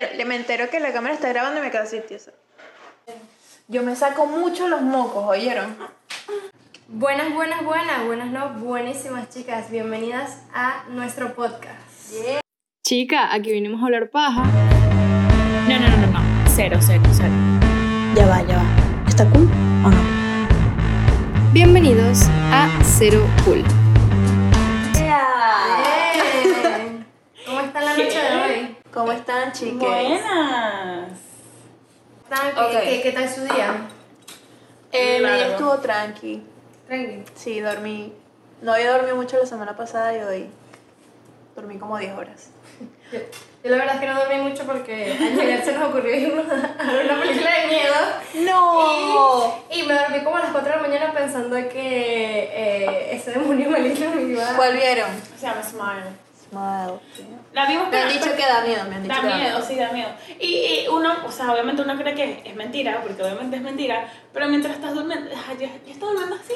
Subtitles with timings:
[0.00, 2.32] Le me entero que la cámara está grabando y me quedo así tiesa.
[3.68, 5.76] Yo me saco mucho los mocos, ¿oyeron?
[6.88, 9.70] Buenas, buenas, buenas, buenas, no, buenísimas chicas.
[9.70, 12.14] Bienvenidas a nuestro podcast.
[12.82, 14.44] Chica, aquí vinimos a hablar paja.
[15.68, 16.20] No, no, no, no, no.
[16.48, 17.34] Cero, cero, cero.
[18.16, 19.06] Ya va, ya va.
[19.06, 19.50] ¿Está cool
[19.84, 21.52] o no?
[21.52, 23.62] Bienvenidos a Cero Cool.
[28.92, 29.78] ¿Cómo están, chicas?
[29.88, 31.10] Buenas.
[32.24, 33.86] ¿Están- ¿Qué, qué, qué tal su día?
[34.92, 36.42] Eh, mi día estuvo tranqui.
[36.88, 37.22] Tranqui.
[37.34, 38.12] Sí, dormí.
[38.62, 40.50] No había dormido mucho la semana pasada y hoy
[41.54, 42.48] dormí como 10 horas.
[43.12, 43.18] Yo,
[43.64, 46.92] yo la verdad es que no dormí mucho porque ayer se nos ocurrió irnos a
[46.92, 47.94] ver una película de miedo.
[48.52, 49.54] ¡No!
[49.70, 53.70] Y me dormí como a las 4 de la mañana pensando que eh, ese demonio
[53.70, 54.56] maligno me iba a...
[54.56, 55.10] ¿Cuál vieron?
[55.38, 56.29] Se llama Smile.
[56.50, 56.98] Smile.
[57.52, 59.58] La vimos Me han dicho que da miedo, me han dicho Da que da miedo,
[59.58, 59.66] miedo.
[59.68, 60.08] sí, da miedo.
[60.38, 64.12] Y, y uno, o sea, obviamente uno cree que es mentira, porque obviamente es mentira,
[64.32, 66.54] pero mientras estás durmiendo, yo, yo estaba durmiendo así,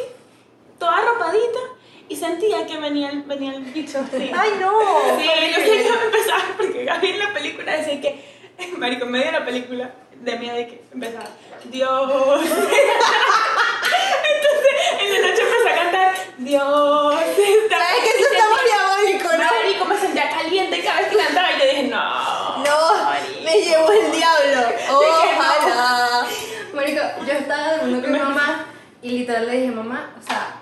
[0.78, 1.60] toda arropadita,
[2.08, 4.30] y sentía que venía el, venía el bicho así.
[4.36, 4.72] ¡Ay, no!
[5.16, 8.24] Sí, yo sé que empezaba, porque Gaby en la película decía que,
[8.76, 11.28] marico, en medio de la película, de miedo de que empezaba,
[11.64, 12.40] Dios.
[14.34, 17.14] Entonces, en la noche empezó a cantar, Dios.
[17.14, 19.44] ¿Sabes que eso está muy diabólico, no?
[19.62, 22.56] Marico, me sentía caliente cada vez que cantaba y yo dije, no.
[22.58, 23.43] No, marico".
[23.54, 24.68] Me llevó el diablo.
[24.92, 26.26] Ojalá.
[26.74, 28.66] Marico, yo estaba durmiendo con mi mamá
[29.02, 30.56] y literal le dije, mamá, o sea,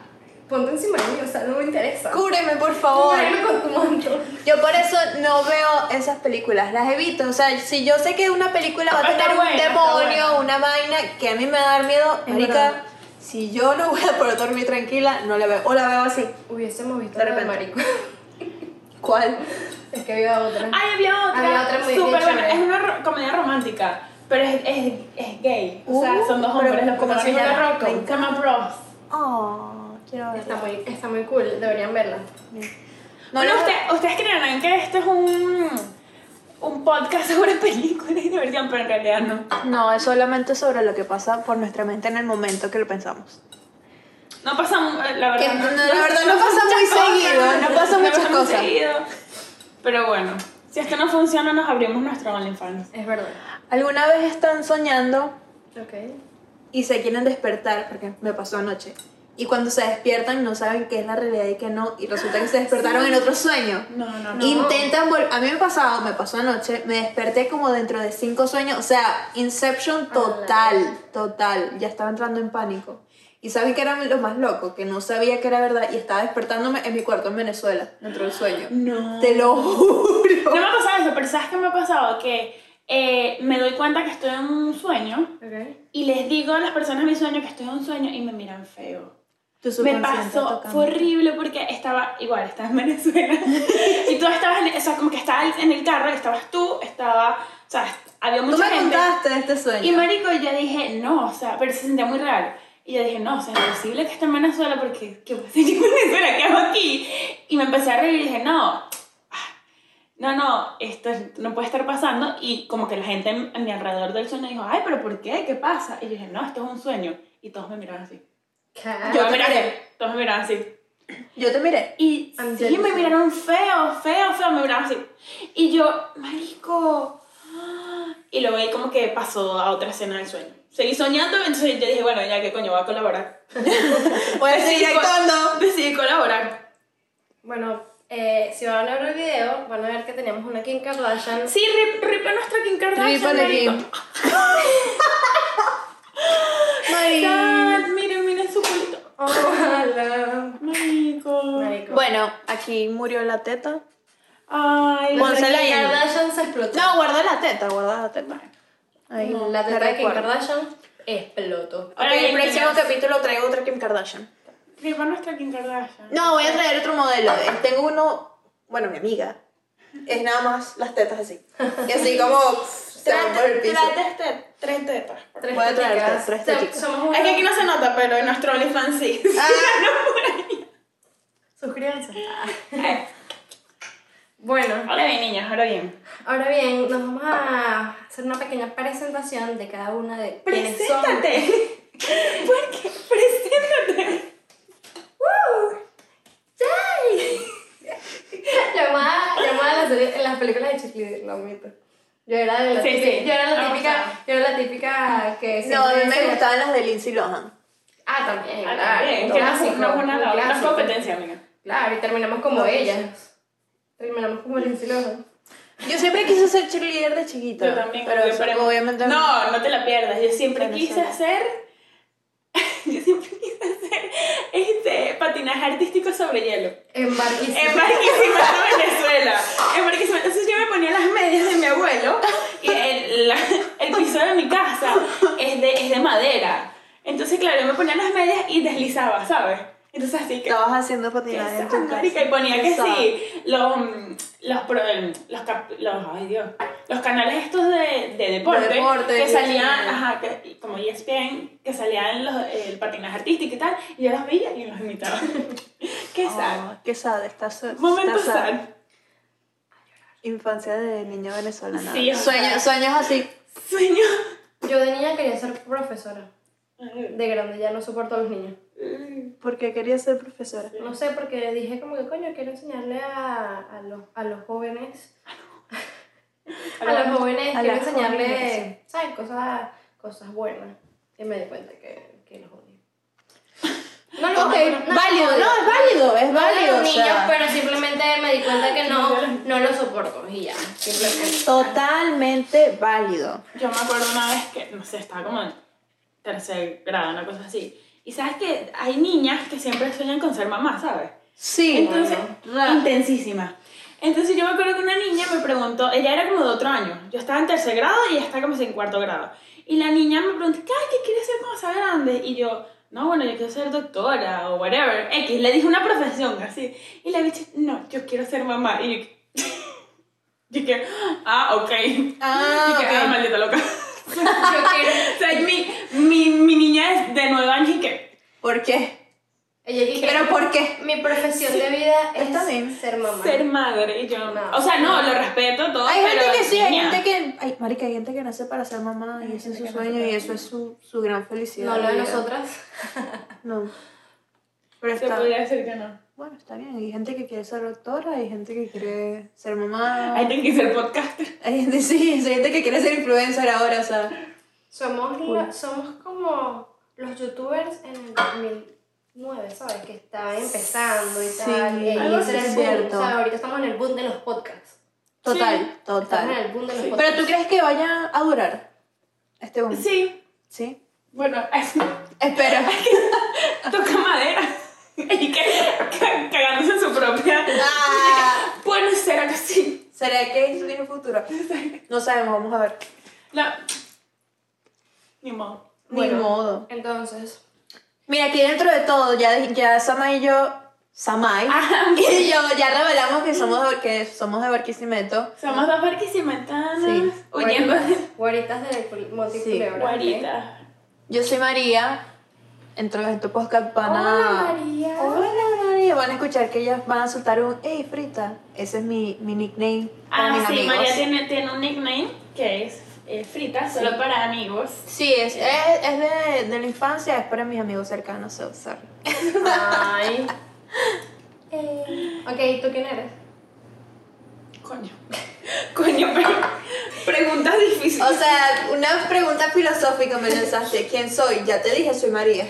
[0.48, 2.10] ponte encima de mí, o sea, no me interesa.
[2.10, 3.14] Cúbreme, por favor.
[3.16, 4.20] Cúbreme con tu manto.
[4.44, 7.28] Yo por eso no veo esas películas, las evito.
[7.28, 10.58] O sea, si yo sé que una película va a tener un buena, demonio, una
[10.58, 12.82] vaina que a mí me va a dar miedo, Es marica, verdad.
[13.20, 15.62] si yo no voy a poder dormir tranquila, no la veo.
[15.64, 16.28] O la veo así.
[16.50, 17.46] Hubiésemos visto de repente.
[17.46, 17.80] Marico.
[19.00, 19.38] ¿Cuál?
[19.98, 20.68] Es que había otra.
[20.72, 21.38] Ay, había otra.
[21.46, 22.48] Había otra muy Súper buena.
[22.48, 25.84] Es una ro- comedia romántica, pero es, es, es gay.
[25.86, 26.86] O sea, Uh, son dos hombres.
[26.86, 27.48] Los ¿cómo se llama?
[27.48, 28.06] de rom-com.
[28.06, 28.74] Se llama Bros.
[29.10, 30.62] Oh, quiero Está verla.
[30.84, 32.16] muy, está muy cool, deberían verla.
[32.52, 32.60] No,
[33.40, 35.70] bueno, no, usted- ustedes creerán que esto es un,
[36.60, 39.40] un podcast sobre películas y diversión, pero en realidad no.
[39.64, 42.86] no, es solamente sobre lo que pasa por nuestra mente en el momento que lo
[42.88, 43.40] pensamos.
[44.44, 45.54] No pasa, mu- la Que verdad.
[45.54, 48.60] no- la verdad no pasa muy seguido, no pasa muchas muy cosas.
[48.60, 48.90] seguido.
[49.82, 50.32] Pero bueno,
[50.70, 52.88] si esto no funciona, nos abrimos nuestro OnlyFans.
[52.92, 53.28] Es verdad.
[53.70, 55.32] ¿Alguna vez están soñando
[55.80, 55.94] Ok.
[56.72, 57.88] y se quieren despertar?
[57.88, 58.94] Porque me pasó anoche.
[59.34, 61.94] Y cuando se despiertan no saben qué es la realidad y qué no.
[61.98, 63.86] Y resulta que se despertaron en otro sueño.
[63.96, 64.44] No, no, no.
[64.44, 65.28] Intentan volver.
[65.32, 66.82] A mí me pasado, me pasó anoche.
[66.84, 68.78] Me desperté como dentro de cinco sueños.
[68.78, 71.78] O sea, Inception total, total.
[71.78, 73.00] Ya estaba entrando en pánico.
[73.44, 76.22] Y saben que era lo más loco, que no sabía que era verdad y estaba
[76.22, 78.68] despertándome en mi cuarto en Venezuela, dentro del sueño.
[78.70, 79.18] No.
[79.20, 80.22] Te lo juro.
[80.44, 82.18] No me ha pasado eso, pero ¿sabes qué me ha pasado?
[82.20, 85.76] Que eh, me doy cuenta que estoy en un sueño Ok.
[85.90, 88.20] y les digo a las personas en mi sueño que estoy en un sueño y
[88.22, 89.20] me miran feo.
[89.60, 90.68] Tu Me pasó, tocando.
[90.70, 93.34] fue horrible porque estaba, igual, estaba en Venezuela
[94.10, 96.78] y tú estabas, en, o sea, como que estaba en el carro y estabas tú,
[96.82, 97.86] estaba, o sea,
[98.20, 98.96] había Tú mucha me gente.
[98.96, 99.84] contaste de este sueño.
[99.84, 102.56] Y marico, yo dije, no, o sea, pero se sentía muy real.
[102.84, 105.48] Y yo dije, no, o sea, imposible que esté en Venezuela porque, ¿qué voy a
[105.48, 106.36] hacer yo en Venezuela?
[106.36, 107.08] ¿Qué hago aquí?
[107.48, 108.72] Y me empecé a reír y dije, no,
[109.30, 109.48] ah,
[110.16, 112.34] no, no, esto es- no puede estar pasando.
[112.40, 115.20] Y como que la gente en- a mi alrededor del sueño dijo, ay, pero ¿por
[115.20, 115.44] qué?
[115.46, 115.98] ¿Qué pasa?
[116.00, 117.16] Y yo dije, no, esto es un sueño.
[117.40, 118.20] Y todos me miraron así.
[119.12, 119.82] Yo Todos te me miré.
[119.98, 120.58] Todos me miraron así.
[121.36, 121.94] Yo te miré.
[121.98, 124.96] Y sí, me miraron feo, feo, feo, me miraron así.
[125.54, 127.20] Y yo, marico.
[128.30, 130.52] Y luego ahí como que pasó a otra escena del sueño.
[130.72, 133.42] Seguí soñando, entonces yo dije, bueno, ya que coño, voy a colaborar.
[134.38, 135.58] Voy a seguir actuando.
[135.60, 136.70] Decidí colaborar.
[137.42, 140.80] Bueno, eh, si van a ver el video, van a ver que tenemos una Kim
[140.80, 141.46] Kardashian.
[141.46, 143.72] Sí, rip, rip a nuestra Kim Kardashian, Rip a la marico.
[143.72, 143.82] Kim.
[146.90, 147.22] Mari.
[147.22, 148.98] Sad, miren, miren su culito.
[149.18, 150.52] Ojalá.
[150.58, 151.42] Marico.
[151.42, 151.92] Marico.
[151.92, 153.80] Bueno, aquí murió la teta.
[154.48, 155.18] Ay.
[155.18, 156.78] Kardashian se explotó.
[156.78, 158.40] No, guarda la teta, guarda la teta.
[159.12, 160.10] Ahí, La me teta de Kim.
[160.12, 160.68] Kardashian
[161.06, 161.78] explotó.
[161.88, 164.30] Ok, Ahora el próximo capítulo traigo otra Kim Kardashian.
[164.82, 166.08] Rip a nuestra Kim Kardashian.
[166.10, 167.32] No, voy a traer otro modelo.
[167.32, 168.38] Eh, Tengo uno,
[168.68, 169.36] bueno, mi amiga.
[170.06, 171.44] Es nada más las tetas así.
[171.86, 173.74] Y así como se van por el piso.
[173.74, 175.18] Trate este, tres tetas.
[175.40, 176.00] Tres Voy a traerte
[176.44, 176.70] teticas.
[176.80, 177.18] tres una...
[177.18, 179.22] Es que aquí no se nota, pero en nuestro OnlyFans sí.
[179.38, 179.48] Ah,
[181.60, 182.12] Suscríbanse.
[184.44, 185.94] Bueno, Ahora bien, niñas, ahora bien.
[186.26, 190.30] ahora bien, nos vamos a hacer una pequeña presentación de cada una de.
[190.44, 191.78] Preséntate.
[192.46, 192.90] ¿Por qué?
[193.08, 194.32] Preséntate.
[198.74, 201.68] Llamada, llamada a las, series- en las películas de Lee, lo admito.
[202.26, 203.24] Yo era, de la Sí, típica, sí.
[203.26, 206.72] yo era la típica, yo era la típica que No, a mí me gustaban las
[206.72, 207.52] de Lindsay Lohan.
[208.06, 210.66] Ah, también, Ah, claro, también, no clásico, no es una un la otra clásico.
[210.68, 211.34] competencia, amiga.
[211.62, 213.31] Claro, y terminamos como No, ellas.
[214.02, 214.88] Terminamos como Lindsay.
[214.88, 217.66] Yo siempre quise ser cheerleader de chiquita.
[217.68, 218.04] Yo también.
[218.04, 220.20] Pero eso pero- obviamente No, no te la pierdas.
[220.20, 221.40] Yo siempre quise hacer.
[222.84, 224.10] Yo siempre quise hacer
[224.52, 226.70] este patinaje artístico sobre hielo.
[226.94, 227.60] En Barquisimeto.
[227.70, 229.40] En Barquisimeto, Venezuela.
[229.78, 230.26] En Barquisimeto.
[230.26, 232.20] Entonces yo me ponía las medias de mi abuelo
[232.60, 233.36] y el, la-
[233.78, 234.96] el piso de mi casa
[235.38, 236.74] es de, es de madera.
[237.04, 239.60] Entonces, claro, yo me ponía las medias y deslizaba, ¿sabes?
[239.92, 240.48] Entonces así que...
[240.48, 242.06] Estabas haciendo patinaje en tu casa.
[242.06, 244.80] Y ponía que sí, los, mm, los, pro-
[245.28, 246.48] los, cap- los, ay Dios,
[246.88, 251.74] los canales estos de, de deporte, De deporte, que salían, ajá, que, como ESPN, que
[251.74, 255.20] salían los, el patinaje artístico y tal, y yo los veía y los imitaba.
[256.14, 256.70] Qué sad.
[256.70, 257.76] Oh, qué sad, está sad.
[257.78, 258.60] Momento está sad.
[260.22, 261.92] Infancia de niño venezolana.
[261.92, 263.28] Sí, sueños, sueños así.
[263.68, 264.04] Sueño.
[264.68, 266.30] Yo de niña quería ser profesora.
[266.78, 268.54] De grande ya no soporto a los niños.
[269.42, 270.70] Porque quería ser profesora.
[270.80, 275.14] No sé, porque dije como que coño, quiero enseñarle a, a, los, a los jóvenes.
[276.80, 278.78] A los jóvenes, A quiero las enseñarle, jóvenes.
[278.88, 279.14] ¿sabes?
[279.14, 279.68] Cosas,
[280.00, 280.76] cosas buenas.
[281.16, 282.76] Y me di cuenta que, que los odio.
[284.20, 286.72] No los Ok, odio, no los válido, no, es válido, es No a válido.
[286.72, 290.42] los o niños, sea, pero simplemente me di cuenta que no, no los soporto y
[290.42, 290.54] ya.
[290.54, 291.44] Simplemente.
[291.46, 293.42] Totalmente válido.
[293.54, 295.54] Yo me acuerdo una vez que, no sé, estaba como en
[296.22, 297.80] tercer grado, una cosa así.
[298.04, 301.10] Y sabes que hay niñas que siempre sueñan con ser mamá, ¿sabes?
[301.34, 301.78] Sí.
[301.78, 303.56] Entonces, Ra- intensísima.
[304.00, 307.00] Entonces yo me acuerdo que una niña me preguntó, ella era como de otro año,
[307.12, 309.30] yo estaba en tercer grado y ella estaba como en cuarto grado.
[309.64, 312.20] Y la niña me preguntó, ¿qué, ¿qué quieres ser cuando sea grande?
[312.24, 315.08] Y yo, no, bueno, yo quiero ser doctora o whatever.
[315.12, 316.76] X, le dije una profesión así.
[317.04, 318.82] Y la bicha, no, yo quiero ser mamá.
[318.82, 319.44] Y yo,
[320.50, 320.84] yo que,
[321.24, 321.70] ah, ok.
[322.20, 322.92] Ah, y que, ok.
[323.04, 323.58] ah, maldita loca.
[324.14, 324.90] Yo quiero.
[325.14, 329.00] o sea, mi, mi, mi niña es de nueve años y que, ¿Por qué?
[329.64, 330.78] Ella dije, ¿Pero por qué?
[330.82, 332.76] mi profesión de vida Está es bien.
[332.80, 333.22] ser mamá.
[333.22, 334.02] ser madre.
[334.02, 334.50] Y yo, No.
[334.56, 336.90] o sea, no, lo respeto todo, Hay pero gente que sí, hay niña.
[336.90, 337.34] gente que.
[337.38, 340.10] Ay, marica, hay gente que nace para ser mamá y ese es su sueño y
[340.16, 341.76] eso es su, su gran felicidad.
[341.76, 342.60] No lo de nosotras.
[343.44, 343.70] No.
[344.80, 345.16] Pero Se está.
[345.16, 345.96] podría decir que no.
[346.22, 346.76] Bueno, está bien.
[346.76, 350.14] Hay gente que quiere ser doctora, hay gente que quiere ser mamá.
[350.14, 351.26] Hay que ser podcaster.
[351.42, 354.08] Hay gente, sí, hay gente que quiere ser influencer ahora, o sea.
[354.70, 359.78] Somos, la- somos como los youtubers en el 2009, ¿sabes?
[359.84, 361.82] Que estaban empezando y Sí, tal.
[361.82, 363.00] y algo ese es cierto.
[363.00, 364.76] O sea, ahorita estamos en el boom de los podcasts.
[365.22, 366.30] Total, Estamos en total.
[366.30, 366.88] el boom de los Sí.
[366.90, 367.12] podcasts.
[367.16, 368.70] Pero tú crees que vaya a durar
[369.40, 369.76] este boom?
[369.76, 370.22] Sí.
[370.48, 370.80] ¿Sí?
[371.10, 371.42] Bueno,
[372.20, 372.60] Espero.
[373.72, 374.42] toca madera.
[374.96, 375.40] Y que
[375.98, 377.46] ca- cagándose en su propia.
[377.62, 379.90] Ah, Bueno, será que sí.
[379.92, 381.22] ¿Será que eso tiene futuro?
[381.88, 382.78] No sabemos, vamos a ver.
[383.32, 383.44] No.
[385.22, 385.70] Ni modo.
[385.90, 386.18] Ni Bueno.
[386.22, 386.66] modo.
[386.70, 387.40] Entonces,
[388.06, 390.52] Mira, aquí dentro de todo, ya, ya Samay y yo,
[390.92, 391.46] Samay
[391.96, 395.32] y yo ya revelamos que somos de, que somos de Barquisimeto.
[395.40, 396.82] Somos dos barquisimetanas.
[396.84, 397.12] Sí.
[397.32, 399.74] Huyendo de guaritas del cul- Monte Sí, Culebra.
[399.76, 399.80] ¿ok?
[399.80, 400.58] guarita.
[401.08, 402.04] Yo soy María.
[402.74, 404.00] Entre en tu podcast van a...
[404.00, 405.02] Hola, María.
[405.02, 405.94] Hola María.
[405.94, 408.34] Van a escuchar que ellas van a soltar un Hey Frita.
[408.56, 410.76] Ese es mi, mi nickname para Ah, mis sí, amigos.
[410.76, 414.70] María tiene, tiene un nickname que es eh, frita, solo para amigos.
[414.86, 415.42] Sí, es, es,
[415.82, 418.78] es de, de la infancia, es para mis amigos cercanos, so sorry.
[419.46, 420.26] Ay.
[421.50, 423.10] Eh, ok, ¿tú quién eres?
[424.62, 424.90] Coño.
[425.74, 426.28] Coño, pero.
[427.04, 428.08] Preguntas difíciles.
[428.08, 430.86] O sea, una pregunta filosófica me lanzaste.
[430.86, 431.42] ¿Quién soy?
[431.44, 432.46] Ya te dije, soy María.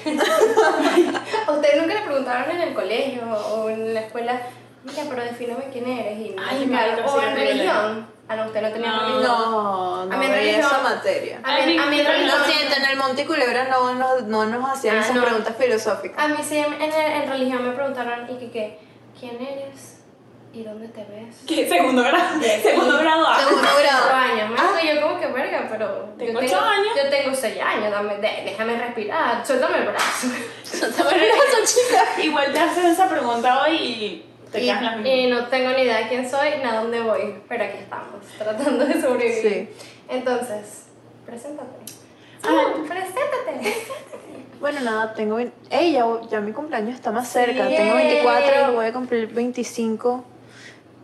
[1.47, 4.41] ¿A ustedes nunca le preguntaron en el colegio o en la escuela?
[4.85, 6.19] Mira, pero defíname quién eres.
[6.19, 8.09] Y Ay, y o sí, en religión.
[8.29, 9.01] Ah, no, usted no tenía No.
[9.01, 9.23] religión.
[9.23, 11.41] No, no A mí religión- esa materia.
[11.43, 12.39] A mí, a mí religión.
[12.39, 15.23] Lo siento, en el Monte Culebra no, no, no nos hacían Ah, esas no.
[15.25, 16.19] preguntas filosóficas.
[16.23, 18.79] A mí sí, en, en, en religión me preguntaron, ¿y qué, qué?
[19.19, 20.02] ¿Quién eres?
[20.55, 21.37] ¿Y dónde te ves?
[21.47, 21.67] ¿Qué?
[21.67, 22.41] Segundo grado.
[22.63, 23.39] Segundo grado A.
[23.39, 24.15] Segundo grado.
[24.15, 24.51] años,
[24.83, 26.89] y yo como que verga, pero Tengo yo ocho años.
[26.95, 30.27] Yo tengo seis años, dame, de- déjame respirar, suéltame el brazo.
[30.63, 32.23] Suéltame el brazo, chica.
[32.23, 35.07] Igual te hacen esa pregunta hoy y te Y- quedas.
[35.07, 38.21] Y no tengo ni idea de quién soy ni a dónde voy, pero aquí estamos,
[38.37, 39.75] tratando de sobrevivir.
[40.09, 40.85] Entonces,
[41.25, 41.77] preséntate.
[42.45, 42.75] Ah.
[42.87, 43.77] preséntate.
[44.61, 45.41] Bueno, nada, tengo...
[45.71, 47.67] Ey, ya, ya mi cumpleaños está más cerca.
[47.67, 47.75] Sí.
[47.75, 50.25] Tengo 24, voy a cumplir 25.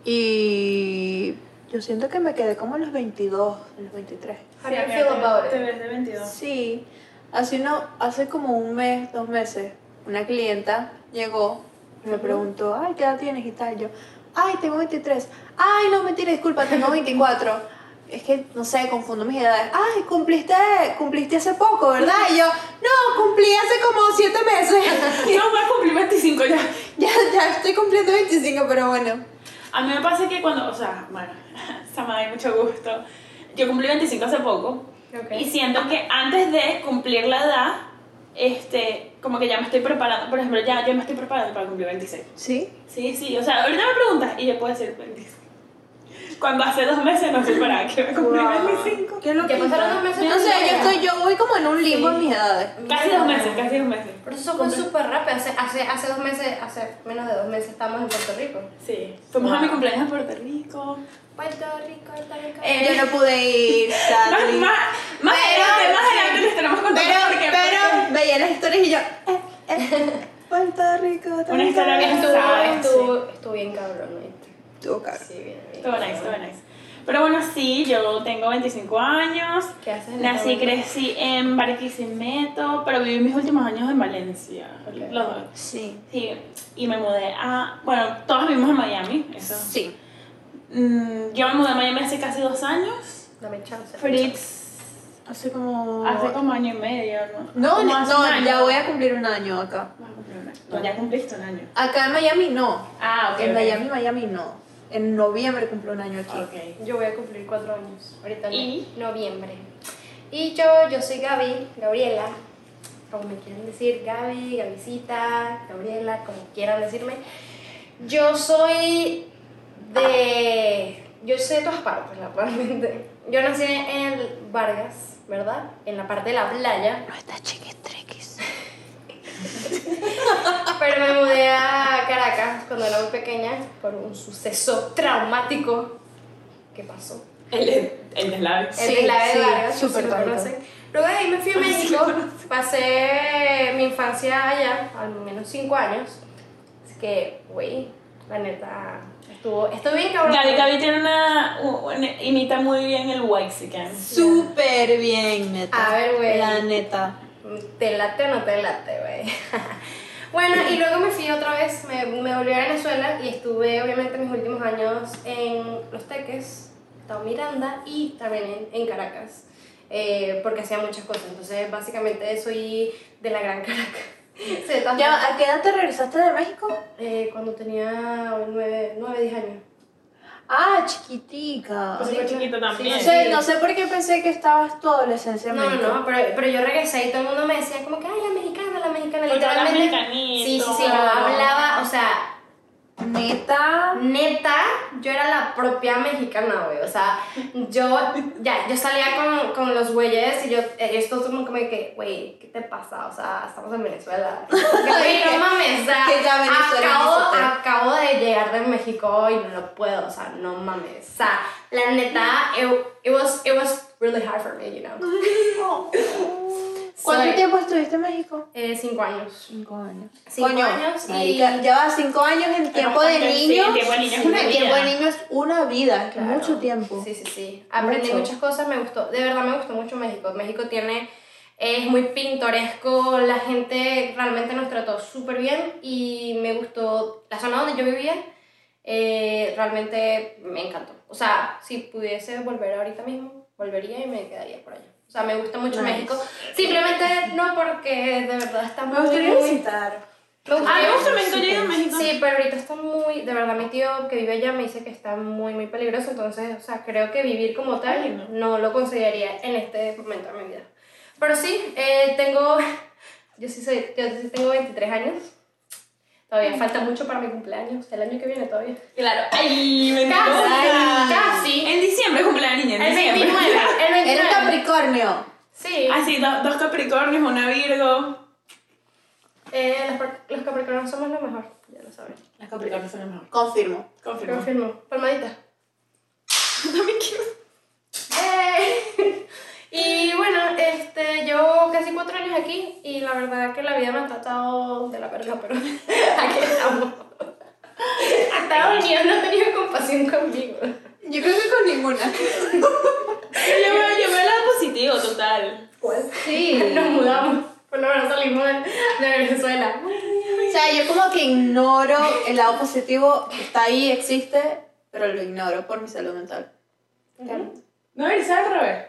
[0.05, 1.35] Y
[1.73, 4.37] yo siento que me quedé como en los 22, en los 23.
[4.64, 5.62] How do you Sí, feel about Te it?
[5.67, 6.28] ves de 22.
[6.28, 6.85] Sí,
[7.33, 9.73] hace, no, hace como un mes, dos meses,
[10.07, 11.62] una clienta llegó
[12.05, 13.76] y me preguntó, ay, ¿qué edad tienes y tal?
[13.78, 13.88] Yo,
[14.35, 15.28] ay, tengo 23.
[15.57, 17.78] Ay, no, mentira, disculpa, tengo 24.
[18.11, 19.71] es que, no sé, confundo mis edades.
[19.75, 20.55] Ay, cumpliste,
[20.97, 22.14] cumpliste hace poco, ¿verdad?
[22.33, 24.85] Y yo, no, cumplí hace como siete meses.
[25.35, 26.57] Yo voy a cumplir 25 ya.
[26.97, 29.25] ya, ya estoy cumpliendo 25, pero bueno.
[29.72, 31.28] A mí me pasa que cuando, o sea, bueno,
[31.94, 33.04] Samay, mucho gusto.
[33.56, 34.87] Yo cumplí 25 hace poco.
[35.14, 35.32] Ok.
[35.38, 37.72] Y siento que antes de cumplir la edad,
[38.34, 40.30] este, como que ya me estoy preparando.
[40.30, 42.22] Por ejemplo, ya yo me estoy preparando para cumplir 26.
[42.34, 42.68] ¿Sí?
[42.87, 45.37] Sí, sí, o sea, ahorita me preguntas y yo puedo decir 26.
[46.38, 48.66] Cuando hace dos meses no sé para que me cumplí Wow.
[48.85, 49.21] 25.
[49.21, 50.25] ¿Qué lo Ya pasaron dos meses.
[50.25, 52.68] No sé, yo estoy, yo voy como en un limbo en mis edades.
[52.88, 54.07] Casi dos meses, casi dos meses.
[54.25, 55.37] Pero eso fue súper rápido.
[55.37, 58.61] Hace, hace, hace dos meses, hace menos de dos meses estamos en Puerto Rico.
[58.87, 59.16] Sí.
[59.33, 60.99] Fuimos a mi cumpleaños a Puerto Rico.
[61.35, 62.61] Puerto Rico, Puerto Rico.
[62.64, 64.59] Eh, yo no pude ir, Más, sadly.
[64.59, 64.78] más,
[65.23, 67.49] más Pero- adelante, más adelante les tenemos contando Pero, por qué.
[67.52, 70.11] pero, veía las historias y yo, eh, eh,
[70.49, 72.33] Puerto Rico, Puerto Una historia bien Estuvo,
[72.73, 74.49] estuvo, estuvo bien cabrón, ¿viste?
[74.80, 75.18] Estuvo caro.
[75.28, 76.68] Sí, bien, Estuvo nice, estuvo nice.
[77.06, 79.64] Pero bueno, sí, yo tengo 25 años.
[79.82, 83.99] ¿Qué haces en Nací y este crecí en Barquisimeto, pero viví mis últimos años en
[83.99, 84.68] Valencia.
[85.11, 85.42] Los dos.
[85.54, 85.99] Sí.
[86.12, 86.32] Sí,
[86.76, 87.80] y me mudé a.
[87.85, 89.54] Bueno, todos vivimos en Miami, eso.
[89.54, 89.97] Sí.
[90.70, 93.28] Mm, yo me mudé a Miami hace casi dos años.
[93.40, 93.97] Dame chance.
[93.97, 94.58] Fritz,
[95.28, 96.06] Hace como...
[96.06, 97.20] hace como año y medio,
[97.54, 97.82] ¿no?
[97.82, 99.90] No, no, ya voy a cumplir un año acá.
[99.99, 100.58] Vas a cumplir un año.
[100.70, 101.61] No, ya cumpliste un año.
[101.75, 102.87] Acá en Miami no.
[103.00, 103.40] Ah, ok.
[103.40, 103.54] en ok.
[103.54, 104.67] Miami, Miami no.
[104.90, 106.38] En noviembre cumplo un año aquí.
[106.38, 106.87] Ok.
[106.87, 108.95] Yo voy a cumplir cuatro años, ahorita ¿Y?
[108.97, 109.52] noviembre.
[110.30, 112.26] Y yo, yo soy Gaby, Gabriela,
[113.11, 117.14] como me quieran decir, Gaby, Gavisita, Gabriela, como quieran decirme.
[118.07, 119.26] Yo soy
[119.92, 121.04] de...
[121.25, 123.07] Yo soy de todas partes, realmente.
[123.30, 125.71] Yo nací en Vargas, ¿verdad?
[125.85, 127.04] En la parte de la playa.
[127.09, 128.38] No está chiquitriquis.
[130.78, 135.99] Pero me mudé a Caracas cuando era muy pequeña por un suceso traumático
[136.75, 137.25] que pasó.
[137.50, 137.68] El,
[138.14, 138.68] el deslave.
[138.68, 140.56] El Sí, deslave sí, de Vargas, súper si.
[140.92, 142.06] Luego de ahí me fui a México,
[142.49, 146.08] pasé mi infancia allá, al menos 5 años.
[146.85, 147.88] Así que, güey,
[148.28, 150.35] la neta, estuvo, estuvo bien cabrón.
[150.35, 153.90] Gaby, Gaby tiene una, una- imita muy bien el Waxican.
[153.99, 155.87] Súper bien, neta.
[155.87, 156.38] A ver, güey.
[156.38, 157.14] La neta.
[157.78, 159.32] ¿Te late o no te late, güey?
[160.32, 164.18] bueno, y luego me fui otra vez, me, me volví a Venezuela y estuve obviamente
[164.18, 169.44] mis últimos años en Los Teques, Estado Miranda y también en, en Caracas,
[169.90, 171.25] eh, porque hacía muchas cosas.
[171.28, 174.02] Entonces, básicamente soy de la Gran Caracas.
[174.82, 175.35] Todas Ya.
[175.35, 176.68] ¿A qué edad te regresaste de México?
[176.99, 179.62] Eh, cuando tenía 9, 9, 10 años.
[180.49, 181.97] Ah, chiquitica.
[181.99, 182.97] Pues fue chiquito también.
[182.97, 185.88] No sé, no sé por qué pensé que estabas tu adolescencia en No, no, México.
[185.93, 188.40] no, pero, pero yo regresé y todo el mundo me decía como que, ay, la
[188.40, 190.07] mexicana, la mexicana, Porque literalmente.
[190.12, 192.09] Sí, sí, sí, yo hablaba, o sea,
[193.12, 193.94] Neta.
[194.00, 194.56] neta,
[195.00, 196.80] yo era la propia mexicana, güey.
[196.82, 197.20] O sea,
[197.68, 197.98] yo,
[198.40, 202.38] ya, yo salía con, con los güeyes y yo, eh, esto como como que, güey,
[202.38, 203.06] ¿qué te pasa?
[203.06, 204.46] O sea, estamos en Venezuela.
[204.48, 209.48] Güey, no mames, o sea, Que ya Venezuela acabo, de llegar de México y no
[209.48, 211.08] lo puedo, o sea, no mames.
[211.14, 212.68] O sea, la neta, it,
[213.04, 215.90] it was, it was really hard for me, you know.
[217.08, 218.48] ¿Cuánto Soy- tiempo estuviste en México?
[218.54, 219.46] Eh, cinco años.
[219.48, 220.10] Cinco años.
[220.28, 224.12] Cinco años y- marica, Llevas cinco años en tiempo de bastante, sí, tiempo de niños
[224.18, 224.84] es una tiempo de vida.
[224.84, 226.28] niños es una vida, Claro.
[226.28, 227.02] mucho tiempo.
[227.04, 227.66] Sí, sí, sí.
[227.70, 228.18] Aprendí Mucho.
[228.18, 229.06] muchas cosas, me gustó.
[229.06, 230.32] De verdad me gustó mucho México.
[230.34, 231.08] México tiene.
[231.56, 237.62] Es muy pintoresco, la gente realmente nos trató súper bien y me gustó la zona
[237.62, 238.14] donde yo vivía.
[238.90, 240.94] eh, realmente me encantó.
[241.08, 244.86] O sea, si pudiese volver ahorita mismo, volvería y me quedaría por allá.
[245.08, 245.94] O sea, me gusta mucho Nice.
[245.94, 246.22] México.
[246.54, 248.94] Simplemente no porque de verdad está muy.
[248.98, 250.06] Me gustaría muy- visitar.
[250.46, 251.68] Me Ah, me gusta México, yo he ido a Sí.
[251.68, 251.96] México.
[251.98, 254.88] Sí, pero ahorita está muy, de verdad mi tío que vive allá me dice que
[254.90, 258.28] está muy, muy peligroso, entonces, o sea, creo que vivir como tal Ay, no.
[258.30, 260.62] no lo consideraría en este momento de mi vida.
[261.20, 262.56] Pero sí, eh, tengo,
[263.38, 265.16] yo sí, soy, yo sí tengo 23 años,
[266.28, 268.75] todavía falta mucho para mi cumpleaños, el año que viene todavía.
[268.97, 269.23] Claro.
[269.32, 271.66] ¡Ay, me Casi, casi.
[271.66, 273.25] En diciembre cumple la niña, en El diciembre.
[273.26, 273.52] 29,
[273.87, 274.12] el 29.
[274.12, 275.25] Eres Capricornio.
[275.52, 278.18] Sí, Ah, sí, dos, dos Capricornios, una Virgo.
[279.52, 280.08] eh, los,
[280.38, 282.14] los capricornios somos lo mejor, ya lo saben.
[282.38, 283.30] Las Capricornios son las mejores.
[283.30, 283.88] Confirmo.
[284.04, 284.35] Confirmo.
[284.37, 285.37] Confirmo, palmadita.
[286.64, 287.25] También quiero.
[288.23, 289.26] ¡Eh!
[289.70, 294.00] Y bueno, este, llevo casi cuatro años aquí y la verdad que la vida me
[294.00, 295.54] ha tratado de la verga, pero
[296.18, 296.92] aquí estamos.
[298.42, 300.58] Estados Unidos no ha tenido compasión conmigo.
[301.04, 301.98] Yo creo que con ninguna.
[303.32, 305.70] Yo veo, yo el lado positivo, total.
[305.80, 306.10] ¿Cuál?
[306.24, 306.62] Sí.
[306.74, 309.80] Nos mudamos, por lo menos salimos de, de Venezuela.
[309.84, 314.40] O sea, yo como que ignoro el lado positivo, está ahí, existe,
[314.90, 316.50] pero lo ignoro por mi salud mental.
[317.22, 317.52] Claro.
[317.94, 318.86] No ser al revés.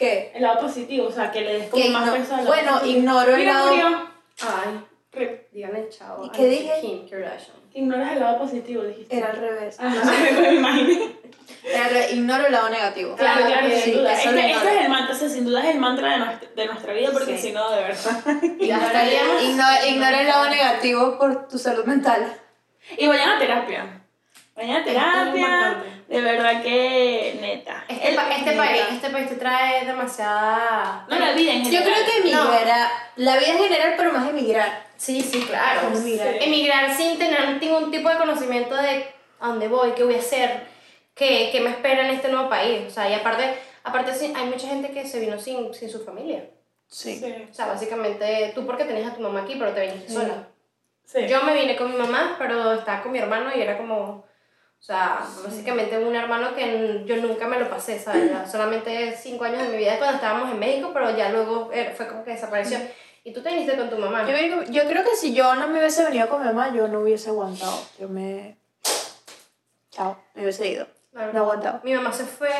[0.00, 0.32] ¿Qué?
[0.34, 2.72] El lado positivo, o sea, que le des como Que más peso al lado bueno,
[2.72, 2.98] positivo.
[2.98, 4.10] ignoro el Mira, lado- murió.
[4.40, 4.80] Ay,
[5.12, 6.24] Re- díganle chao.
[6.24, 6.72] ¿Y a qué dije?
[6.80, 7.56] Kim Kardashian.
[7.74, 9.16] Ignoras el lado positivo, dijiste.
[9.18, 9.76] Era al revés.
[9.78, 9.92] Ah,
[10.40, 11.16] me imaginé.
[11.64, 12.12] Era al revés.
[12.14, 13.14] Ignoro el lado negativo.
[13.16, 14.12] Claro, claro, Sí, sin duda.
[14.14, 14.70] eso lo Este, este ignoro.
[14.78, 17.08] es el mantra, o sea, sin duda es el mantra de nuestra, de nuestra vida,
[17.12, 17.48] porque Sí.
[17.48, 18.22] si no, de verdad.
[18.58, 19.42] Ya estaríamos.
[19.88, 22.34] Ignora el lado negativo por tu salud mental.
[22.96, 24.02] Y vayan a terapia.
[24.60, 25.84] Vayan a terapia.
[26.06, 27.84] De verdad que neta.
[27.88, 31.06] Este, El- pa- este país, este país te trae demasiada.
[31.08, 32.00] No, la vida en Yo general.
[32.04, 32.52] creo que No.
[32.54, 34.84] emigrar, la vida en general, pero más emigrar.
[34.96, 35.80] Sí, sí, claro.
[35.82, 36.32] Como emigrar.
[36.34, 36.38] Sí.
[36.44, 39.06] Emigrar sin tener ningún tipo de conocimiento de
[39.40, 40.66] a dónde voy, qué voy a hacer,
[41.14, 42.82] qué, qué me espera en este nuevo país.
[42.86, 46.04] O sea, y aparte, aparte sí, hay mucha gente que se vino sin, sin su
[46.04, 46.44] familia.
[46.86, 47.16] Sí.
[47.16, 47.34] Sí.
[47.50, 50.14] O sea, básicamente tú porque tenías a tu mamá aquí, pero te viniste Sí.
[50.14, 50.48] sola.
[51.04, 51.26] Sí.
[51.28, 54.24] Yo me vine con mi mamá, pero estaba con mi hermano y era como,
[54.80, 58.30] o sea, básicamente un hermano que yo nunca me lo pasé, ¿sabes?
[58.30, 61.92] Ya solamente cinco años de mi vida cuando estábamos en México, pero ya luego eh,
[61.94, 62.78] fue como que desapareció.
[63.22, 64.26] Y tú te viniste con tu mamá.
[64.26, 67.00] Yo, yo creo que si yo no me hubiese venido con mi mamá, yo no
[67.00, 67.78] hubiese aguantado.
[67.98, 68.56] Yo me.
[69.90, 70.86] Chao, me hubiese ido.
[71.12, 71.34] Claro.
[71.34, 71.80] No aguantaba.
[71.84, 72.50] Mi mamá se fue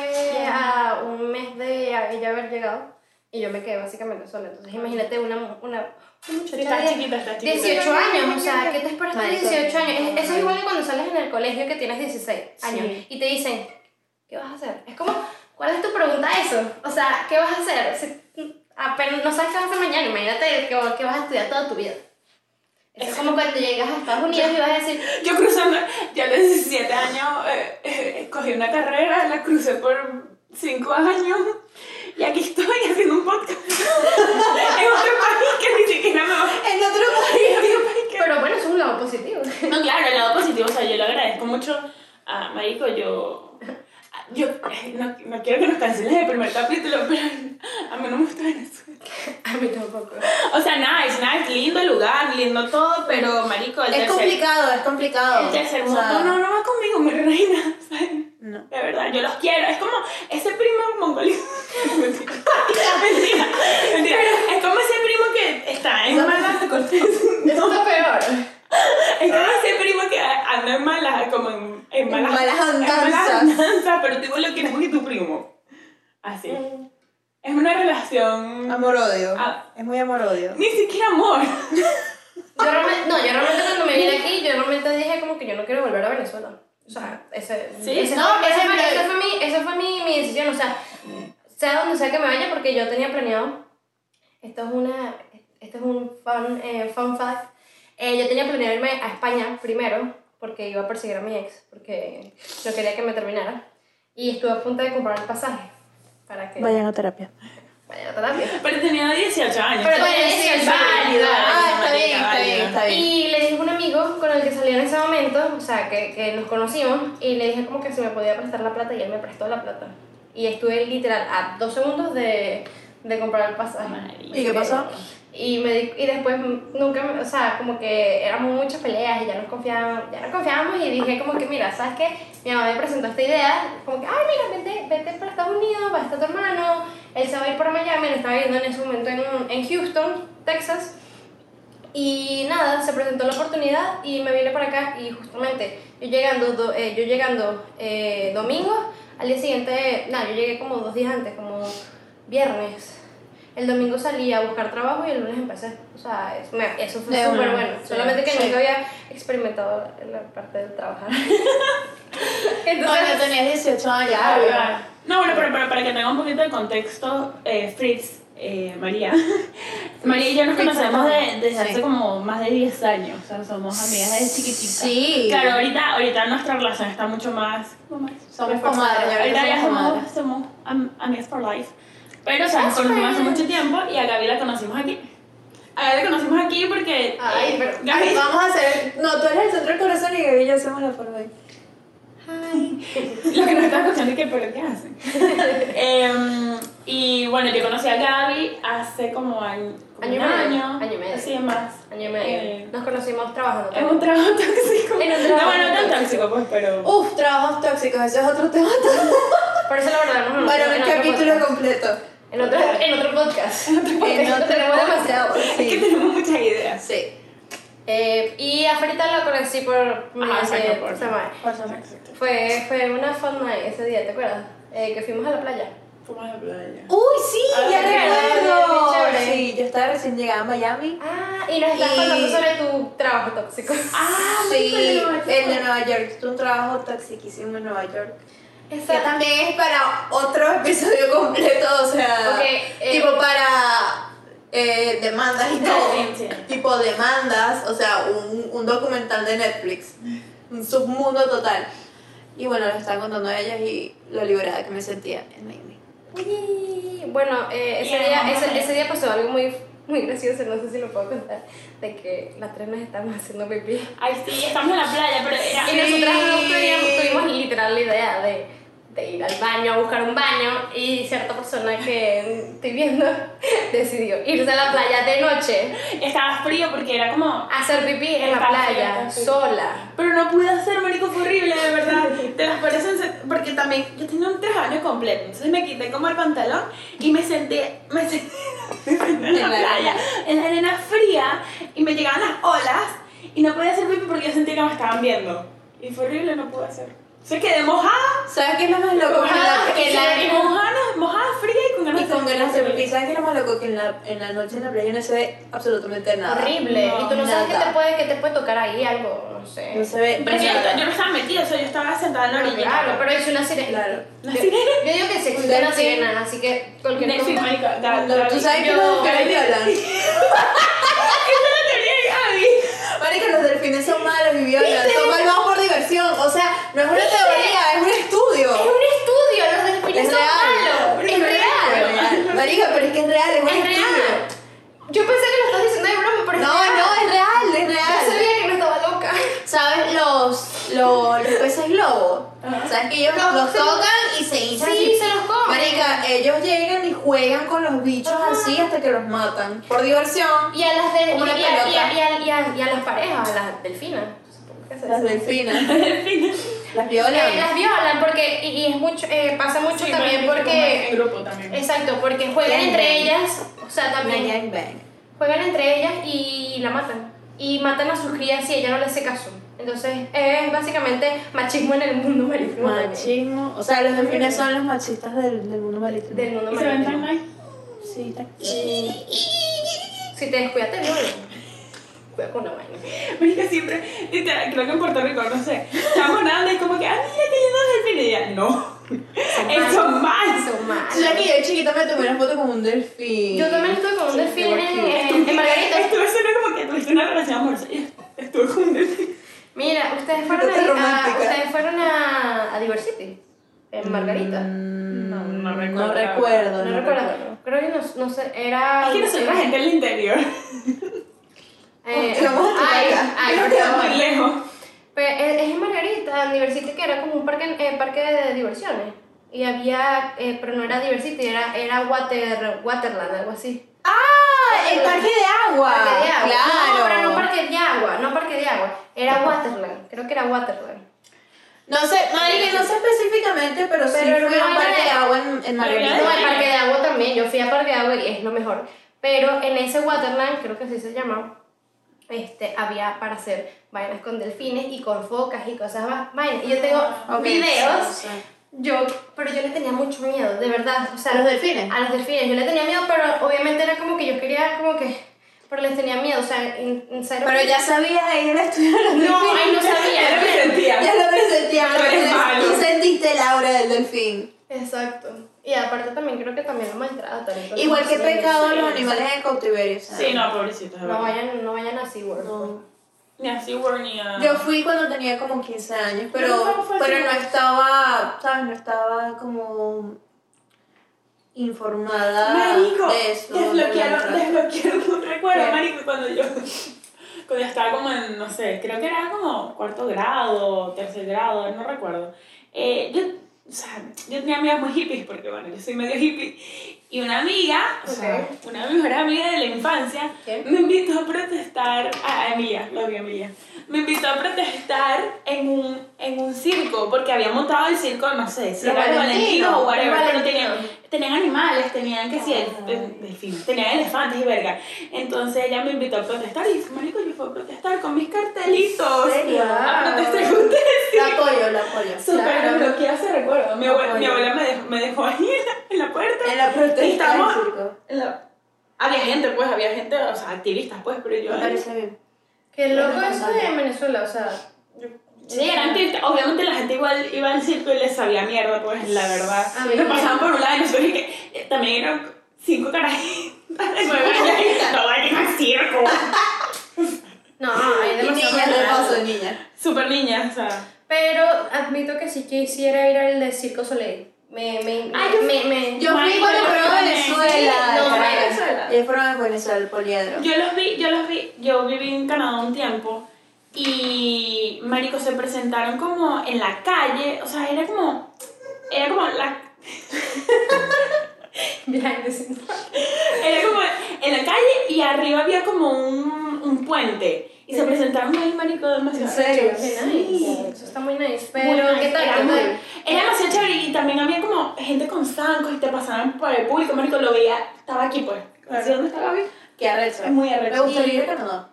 [0.47, 2.93] a un mes de ella haber llegado
[3.31, 4.49] y yo me quedé básicamente sola.
[4.49, 7.65] Entonces imagínate una, una, Sí, está chiquita, está chiquita.
[7.67, 9.49] 18 años, o sea, ¿qué te esperas de Marico.
[9.49, 9.89] 18 años?
[10.17, 13.05] Es- Eso es igual que cuando sales en el colegio que tienes 16 años Sí.
[13.09, 13.67] y te dicen,
[14.29, 14.83] ¿qué vas a hacer?
[14.85, 15.13] Es como,
[15.55, 16.61] ¿cuál es tu pregunta a eso?
[16.83, 18.21] O sea, ¿qué vas a hacer?
[18.35, 21.49] Si apenas no sabes qué vas a hacer mañana, imagínate que, que vas a estudiar
[21.49, 21.93] toda tu vida.
[22.93, 25.77] Es como cuando llegas a Estados Unidos y vas a decir, Yo cruzando,
[26.13, 31.39] yo a los 17 años eh, eh, cogí una carrera, la crucé por 5 años
[32.17, 36.79] y aquí estoy haciendo un podcast en otro país que ni siquiera me va En
[36.83, 37.57] otro país.
[38.17, 39.41] pero bueno, es un lado positivo.
[39.69, 41.77] No, claro, el lado positivo, o sea, yo le agradezco mucho
[42.25, 43.47] a Marico, yo...
[44.33, 44.47] Yo
[44.95, 47.21] no, no quiero que nos cancelen el primer capítulo, pero
[47.91, 48.99] a mí no me gusta Venezuela.
[49.43, 50.15] A mí tampoco.
[50.53, 54.81] O sea, nice, nice, lindo lugar, lindo todo, pero Marico, el Es tercer, complicado, es
[54.81, 55.45] complicado.
[55.47, 58.09] el tercer O mundo, sea, no, no va conmigo, mi reina, ¿sabes?
[58.51, 58.65] No.
[58.65, 59.67] De verdad, yo los quiero.
[59.67, 59.93] Es como
[60.29, 61.35] ese primo mongolio.
[61.99, 62.33] mentira.
[63.01, 63.47] mentira.
[63.93, 64.17] Mentira.
[64.51, 67.01] Es como ese primo que está en malas cortes.
[67.45, 68.19] Eso está peor.
[69.19, 72.89] Es como ese primo que anda en malas, como en, en malas, malas en malas
[72.91, 73.41] andanzas.
[73.41, 75.61] andanzas, pero tú lo quieres porque tu primo.
[76.21, 76.51] Así.
[77.41, 78.71] Es una relación.
[78.71, 79.35] Amor-odio.
[79.37, 79.65] Ah.
[79.75, 80.53] Es muy amor-odio.
[80.57, 81.39] Ni siquiera amor.
[81.73, 85.55] Yo realmente, no, yo realmente cuando me vine aquí, yo realmente dije como que yo
[85.55, 86.61] no quiero volver a Venezuela.
[86.91, 90.01] O sea, ese, Sí, ese no, fue, ese fue, ese fue mi, esa fue mi,
[90.03, 90.49] mi decisión.
[90.49, 90.75] O sea,
[91.55, 93.65] sea donde sea que me vaya, porque yo tenía planeado.
[94.41, 95.15] Esto es una,
[95.61, 97.53] esto es un fun, eh, fun fact.
[97.97, 101.63] Eh, yo tenía planeado irme a España primero, porque iba a perseguir a mi ex,
[101.69, 102.33] porque
[102.65, 103.67] no quería que me terminara.
[104.13, 105.69] Y estuve a punto de comprar el pasaje
[106.27, 107.31] para que Vayan a terapia.
[107.87, 108.47] vaya a terapia.
[108.61, 109.85] Pero tenía 18 años.
[109.87, 110.67] Pero tenía sí, 18 sí.
[110.67, 112.99] válido, Ah, está bien, está bien, está bien.
[112.99, 115.89] Y le dije a un amigo con el que salí en ese momento, o sea,
[115.89, 118.93] que, que nos conocimos, y le dije como que si me podía prestar la plata
[118.93, 119.87] y él me prestó la plata.
[120.33, 122.63] Y estuve literal a dos segundos de,
[123.03, 123.95] de comprar el pasaje.
[124.21, 124.85] ¿Y qué pasó?
[125.33, 126.37] Y, me y después
[126.73, 130.85] nunca, o sea, como que éramos muchas peleas y ya nos confiábamos, ya nos confiábamos
[130.85, 132.17] y dije como que, mira, ¿sabes qué?
[132.43, 135.93] Mi mamá me presentó esta idea, como que, ay, mira, vete, vete para Estados Unidos,
[135.93, 138.57] va a estar tu hermano, él se va a ir para Miami, él estaba viviendo
[138.57, 140.97] en ese momento en, en Houston, Texas.
[141.93, 146.53] Y nada, se presentó la oportunidad y me vine para acá y justamente yo llegando,
[146.53, 151.13] do- eh, yo llegando eh, domingo, al día siguiente, nada, yo llegué como dos días
[151.13, 151.61] antes, como
[152.27, 152.97] viernes.
[153.55, 155.77] El domingo salí a buscar trabajo y el lunes empecé.
[155.93, 157.67] O sea, es- me- eso fue súper bueno.
[157.81, 158.43] sí, Solamente que sí.
[158.45, 161.09] nunca había experimentado la parte de trabajar.
[161.11, 161.17] No,
[162.65, 164.13] Entonces, no tenías 18 años.
[164.13, 164.77] Claro.
[165.05, 169.13] No, bueno, pero, pero para que tenga un poquito de contexto, eh, Fritz, eh, María,
[170.03, 171.81] María y yo nos conocemos de- desde hace sí.
[171.81, 174.67] como más de 10 años, o sea, somos amigas desde chiquititas.
[174.79, 175.25] Sí.
[175.29, 177.67] Claro, ahorita, ahorita nuestra relación está mucho más...
[177.89, 181.69] más Somos comadres, Ahorita ya somos somos, am- amigas for life.
[182.25, 184.99] Pero, o sea, nos conocimos hace mucho tiempo y a Gaby la conocimos aquí.
[185.75, 187.17] A Gaby la conocimos aquí porque...
[187.21, 188.15] Ay, eh, pero- Gaby...
[188.15, 188.95] Vamos a hacer.
[189.01, 191.17] No, tú eres el centro del corazón y Gaby y yo hacemos la forma
[192.39, 193.37] de.
[193.37, 194.97] Lo que nos están escuchando es que, pero ¿qué hacen?
[195.75, 200.79] Em, y bueno, yo conocí a Gaby hace como año, como Año un medio, año,
[200.81, 201.15] año y medio.
[201.15, 201.73] así más.
[201.91, 202.25] año y medio.
[202.27, 203.71] Eh, Nos conocimos trabajando.
[203.71, 204.99] Es un trabajo tóxico.
[205.01, 206.29] En un trabajo no, bueno, no tan tóxico.
[206.29, 206.81] pues, pero.
[206.89, 208.69] Uf, trabajos tóxicos, ese es otro tema.
[209.69, 211.47] Por eso la verdad no Bueno, en un otro capítulo podcast.
[211.47, 211.87] completo.
[212.31, 213.67] En otro, en otro podcast.
[213.69, 213.77] En
[214.33, 215.35] otro Tenemos demasiado.
[215.35, 215.77] Es que Sí.
[215.79, 216.81] tenemos muchas ideas.
[216.83, 216.95] Sí.
[217.93, 219.75] Eh, y a Frita lo conocí por
[220.15, 221.29] medio Ajá, de exacto, por- esa madre.
[221.43, 221.81] Pásame.
[222.17, 224.45] Fue, fue una fun night ese día, ¿te acuerdas?
[224.73, 225.69] eh, que fuimos a la playa.
[226.05, 226.83] Fuimos a la playa.
[226.87, 228.93] Uy, sí, Ah, ya recuerdo.
[229.25, 230.99] Sí, yo estaba recién llegada a Miami.
[231.03, 233.73] Ah, y nos estás Y- contando sobre tu trabajo tóxico.
[233.93, 234.07] Ah,
[234.49, 234.73] Sí,
[235.27, 236.11] el de Nueva York.
[236.23, 238.13] Un trabajo toxiquísimo en Nueva York.
[238.69, 242.41] Esa- Que también es para otro episodio completo, o sea, Ok,
[242.79, 242.91] eh.
[242.93, 244.10] tipo para
[244.51, 245.91] eh, demandas y todo.
[246.17, 246.29] Sí, sí.
[246.47, 249.95] Tipo demandas, o sea, un, un documental de Netflix.
[250.49, 251.67] Un submundo total.
[252.37, 255.77] Y bueno, le estaba contando a ellas y lo liberada que me sentía en Miami.
[256.17, 259.53] Y, Bueno, eh, ese, día, ese, ese día pasó algo muy,
[259.87, 261.45] muy gracioso, no sé si lo puedo contar,
[261.79, 263.79] de que las tres nos estábamos haciendo pipí.
[263.99, 265.71] Ay, sí, estamos en la playa, pero era.
[265.71, 268.45] Y nosotras no tuvimos, tuvimos literal la idea de,
[268.93, 273.05] de ir al baño, a buscar un baño, y cierta persona que estoy viendo
[273.71, 277.47] decidió irse a la playa de noche Estaba frío porque era como.
[277.51, 279.91] hacer pipí en la playa, sola.
[279.95, 282.09] Pero no pude hacer, marico, fue horrible, de verdad.
[282.37, 282.91] Te las parecen.
[283.27, 285.25] Porque también yo tenía un tres años completo.
[285.25, 286.63] Entonces me quité como el pantalón
[286.99, 287.81] y me senté.
[287.89, 288.31] Me senté,
[288.85, 289.95] me senté en la playa,
[290.27, 291.43] en la arena fría,
[291.75, 292.97] y me llegaban las olas.
[293.33, 295.45] Y no podía hacer pipi porque yo sentía que me estaban viendo.
[295.81, 297.00] Y fue horrible, no pude hacer.
[297.23, 298.25] O sea, quedé mojada.
[298.27, 299.21] ¿Sabes qué es lo más loco?
[299.23, 302.63] Que la, que la- y mojada, mojada, fría y con ganas y con ganas de
[302.63, 302.87] pipí.
[302.87, 303.59] ¿Sabes qué es lo más loco?
[303.59, 306.33] Que en la, en la noche en la playa no se ve absolutamente nada.
[306.41, 306.87] Horrible.
[306.87, 309.45] No, y tú no sabes qué te, puede, qué te puede tocar ahí, algo, no
[309.45, 309.75] sé.
[309.75, 312.39] No se ve Pero yo, no estaba metida, o sea, yo estaba sentada en la
[312.41, 312.63] orilla.
[312.63, 313.67] Claro, pero es una sirena.
[313.69, 314.03] Claro.
[314.23, 314.71] ¿Una sirena?
[314.85, 317.47] Yo digo que sí existe una sirena, así que cualquier Netflix, cosa.
[317.51, 319.69] marica, da- Cuando- da- ¿Tú sabes que los delfines violan?
[319.69, 319.79] Esa
[321.37, 322.47] es la teoría de Gaby.
[322.99, 324.89] Marica, los delfines son malos y violan.
[324.91, 325.60] Son malvados por
[325.91, 326.19] diversión.
[326.19, 328.49] O sea, no es una teoría, es un estudio.
[328.55, 330.95] Es un estudio, los delfines Es son real.
[330.95, 331.11] malos.
[331.11, 332.35] Es real.
[332.35, 333.77] Marica, pero es que es real, es un Es estudio.
[333.77, 334.27] real.
[334.89, 336.73] Yo pensé que lo estás diciendo de broma, pero es No, real.
[336.77, 338.05] no, es real, es Yo real.
[338.05, 339.11] sabía que no estaba loca.
[339.45, 342.33] ¿Sabes los, los, los peces globo?
[342.69, 343.87] ¿Sabes que ellos Los- los, tocan
[344.19, 344.97] y se hinchan Sí, así?
[344.99, 345.47] se los comen.
[345.59, 349.61] Marica, ellos llegan y juegan con los bichos así hasta que los matan.
[349.67, 350.53] Por diversión.
[350.55, 353.35] Y a las de, y, y y, a, y, a, y a las parejas, a
[353.35, 354.03] las delfinas.
[354.87, 355.55] Las delfinas.
[356.75, 357.35] Las Eh, violan.
[357.37, 361.17] las violan porque, y, y es mucho, eh, pasa mucho Sí, también En porque, grupo
[361.21, 361.53] también.
[361.53, 364.51] exacto, porque juegan entre ellas, o sea, también
[365.17, 367.11] juegan entre ellas y la matan.
[367.37, 369.31] Y matan a sus crías si ella no les hace caso.
[369.59, 372.67] Entonces, es básicamente machismo en el mundo marítimo.
[372.67, 373.53] Machismo.
[373.57, 376.15] O sea, los delfines son los machistas del, del mundo marítimo.
[376.15, 377.05] Del mundo ¿Y se ven tan marítimo.
[377.05, 377.19] mal?
[377.83, 378.15] Sí,
[380.15, 381.30] Si te descuidas, te violan.
[382.33, 382.69] Con la vaina.
[383.19, 386.85] Marica, siempre, literal, creo que en Puerto Rico, no sé, estamos nadando y como que,
[386.87, 388.05] ah, mira qué lindos delfines.
[388.05, 388.81] Y ya, no.
[389.49, 390.27] Eso es mal.
[390.45, 390.69] Son.
[390.69, 393.37] O sea, que yo chiquita me tomé una foto con un delfín.
[393.37, 395.79] Yo también estuve con un delfín en, en, en Margarita.
[395.79, 397.67] Estuve suena como que tuviste una relación amorosa.
[398.17, 399.15] Estuve con un delfín.
[399.55, 403.19] Mira, ustedes fueron, a, a- ustedes fueron a, a Diversity
[403.71, 404.41] en Margarita.
[404.41, 405.93] Mm, No, no No recuerdo.
[405.93, 406.65] recuerdo.
[406.65, 407.37] no recuerdo.
[407.43, 408.87] Creo que no, no sé, era.
[408.89, 410.17] Es que nosotros gente del interior.
[411.85, 414.31] Eh, Te tocar ay, ay, por Queda muy lejos.
[414.93, 418.33] Pero es, es en Margarita, en Diversity, que era como un parque, eh, parque de
[418.33, 418.93] diversiones.
[419.31, 423.67] Y había, eh, pero no era Diversity, era, era Water, Waterland, algo así.
[423.83, 424.69] ¡Ah!
[424.71, 425.73] El parque de agua.
[425.73, 426.27] Parque de agua.
[426.27, 426.77] Claro.
[426.77, 428.79] No, pero no parque de agua, no parque de agua.
[428.95, 430.81] Era Waterland, creo que era Waterland.
[431.67, 434.83] No sé, Marica, no sé específicamente, pero, sí Pero fui a un no parque era-
[434.83, 435.97] de agua en, en Pero Margarita.
[436.03, 438.31] No, el parque de agua también, yo fui a parque de agua y es lo
[438.31, 438.67] mejor.
[438.99, 441.39] Pero en ese Waterland, creo que así se llama,
[442.11, 446.13] este, había para hacer vainas con delfines y con focas y cosas más.
[446.13, 446.43] Vainas.
[446.45, 448.23] Y yo tengo Ok, videos, sí, sí.
[448.51, 450.89] yo, pero yo le tenía mucho miedo, de verdad.
[450.93, 451.71] O sea, ¿A los delfines?
[451.71, 454.77] A los delfines, yo le tenía miedo, pero obviamente era como que yo quería, como
[454.77, 454.95] que,
[455.49, 458.71] pero les tenía miedo, o sea, en, en cero- Pero ya sabías ahí el estudio
[458.71, 459.01] los No,
[459.33, 459.45] delfines.
[459.45, 460.01] ahí no sabía.
[460.11, 460.81] Ya lo presentía.
[460.81, 462.43] Ya lo presentía, Tú eres malo.
[462.45, 464.33] tú sentiste el aura del delfín.
[464.49, 465.09] Exacto.
[465.43, 467.35] Y aparte también creo que también lo maltratan.
[467.55, 469.79] Igual que pecado los animales en cautiverio.
[469.79, 470.07] ¿sabes?
[470.07, 470.79] Sí, no, pobrecitos.
[470.79, 471.01] de No verdad.
[471.01, 472.25] vayan, no vayan a SeaWorld.
[472.25, 472.61] No.
[473.17, 474.19] Ni a SeaWorld ni a...
[474.19, 476.43] Yo fui cuando tenía como 15 años, Pero
[476.79, 478.45] pero, no estaba, ¿sabes?
[478.45, 479.95] No estaba como
[481.33, 483.33] informada Marico, de eso.
[483.33, 485.51] de la desbloquearon, desbloquearon un recuerdo, ¿Qué?
[485.51, 486.23] marico, cuando yo,
[487.27, 491.49] cuando yo estaba como en, no sé, creo que era como cuarto grado, tercer grado,
[491.51, 492.13] no recuerdo.
[492.53, 493.01] Eh, yo,
[493.47, 496.37] o sea, yo tenía amigas muy hippies, porque bueno, yo soy medio hippie,
[496.93, 500.43] y una amiga, o sea, una de mis mejores amigas de la infancia, ¿Quién?
[500.51, 503.31] me invitó a protestar, a Emilia, la odio Emilia,
[503.69, 508.29] me invitó a protestar en un, en un circo, porque había montado el circo, no
[508.29, 510.89] sé, si era Valentinos o whatever, pero tenía, Valentinos.
[510.89, 512.33] tenían animales, tenían que sí,
[513.01, 514.59] delfines, tenían elefantes y verga.
[514.91, 518.09] Entonces ella me invitó a protestar y dice, marico, yo fui a protestar con mis
[518.09, 519.05] cartelitos.
[519.07, 519.43] ¿En serio?
[519.43, 520.67] A protestar con ustedes.
[520.93, 521.91] La apoyo, la apoyo.
[522.05, 522.57] Súper Claro.
[522.57, 523.55] bloqueada ese recuerdo.
[523.55, 525.29] Mi abuela, mi abuela me, dejó, me dejó ahí
[525.69, 526.31] en la, puerta.
[526.31, 527.77] En la protesta circo.
[527.87, 528.27] en la-
[528.77, 531.31] Había gente, pues, había gente, o sea, activistas, pues, pero yo...
[531.33, 531.97] Me parece bien.
[532.55, 534.29] Qué loco eso de Venezuela, o sea.
[534.79, 534.87] yo-
[535.27, 536.03] Sí, eran activistas.
[536.03, 539.45] Obviamente la gente igual iba al circo y les sabía mierda, pues, la verdad.
[539.57, 542.11] A mí me- pasaban por un lado y nosotros que eh, también eran
[542.43, 544.73] cinco carajitas de nueve años.
[544.73, 545.83] No vayan al circo.
[547.39, 549.35] No, hay demasiado niñas de paso, niñas.
[549.59, 550.67] Súper niñas, o sea...
[550.87, 554.10] Pero admito que sí quisiera ir al de Circo Soleil.
[554.31, 556.81] Me, me, Ah, yo me, me, Yo fui cuando fueron a.
[556.81, 557.75] Venezuela.
[557.77, 558.23] No, Caracas.
[558.23, 558.67] Venezuela.
[558.71, 560.21] Ellos fueron a Venezuela, el poliedro.
[560.21, 563.09] Yo los vi, yo los vi, yo viví en Canadá un tiempo
[563.53, 568.09] y marico se presentaron como en la calle, o sea, era como
[568.71, 569.37] era como la
[571.67, 573.61] era como
[574.01, 578.67] en la calle y arriba había como un, un puente y se presentaron ahí marico
[578.67, 579.51] demasiado ¿En serio?
[579.57, 579.73] Sí.
[579.85, 580.49] nice.
[580.53, 581.29] Eso está muy nice.
[581.33, 582.03] Pero, Muy nice, ¿qué tal?
[582.85, 586.47] Era, demasiado chévere y también había como gente con zancos y te pasaban por el
[586.47, 588.19] público, marico, lo veía, estaba aquí pues.
[588.47, 588.65] Claro.
[588.65, 589.21] ¿Sí, ¿Dónde está Gaby?
[589.57, 590.03] Qué arrecho.
[590.05, 590.55] Es muy arrecho.
[590.55, 591.49] Me gustaría ir a Canadá.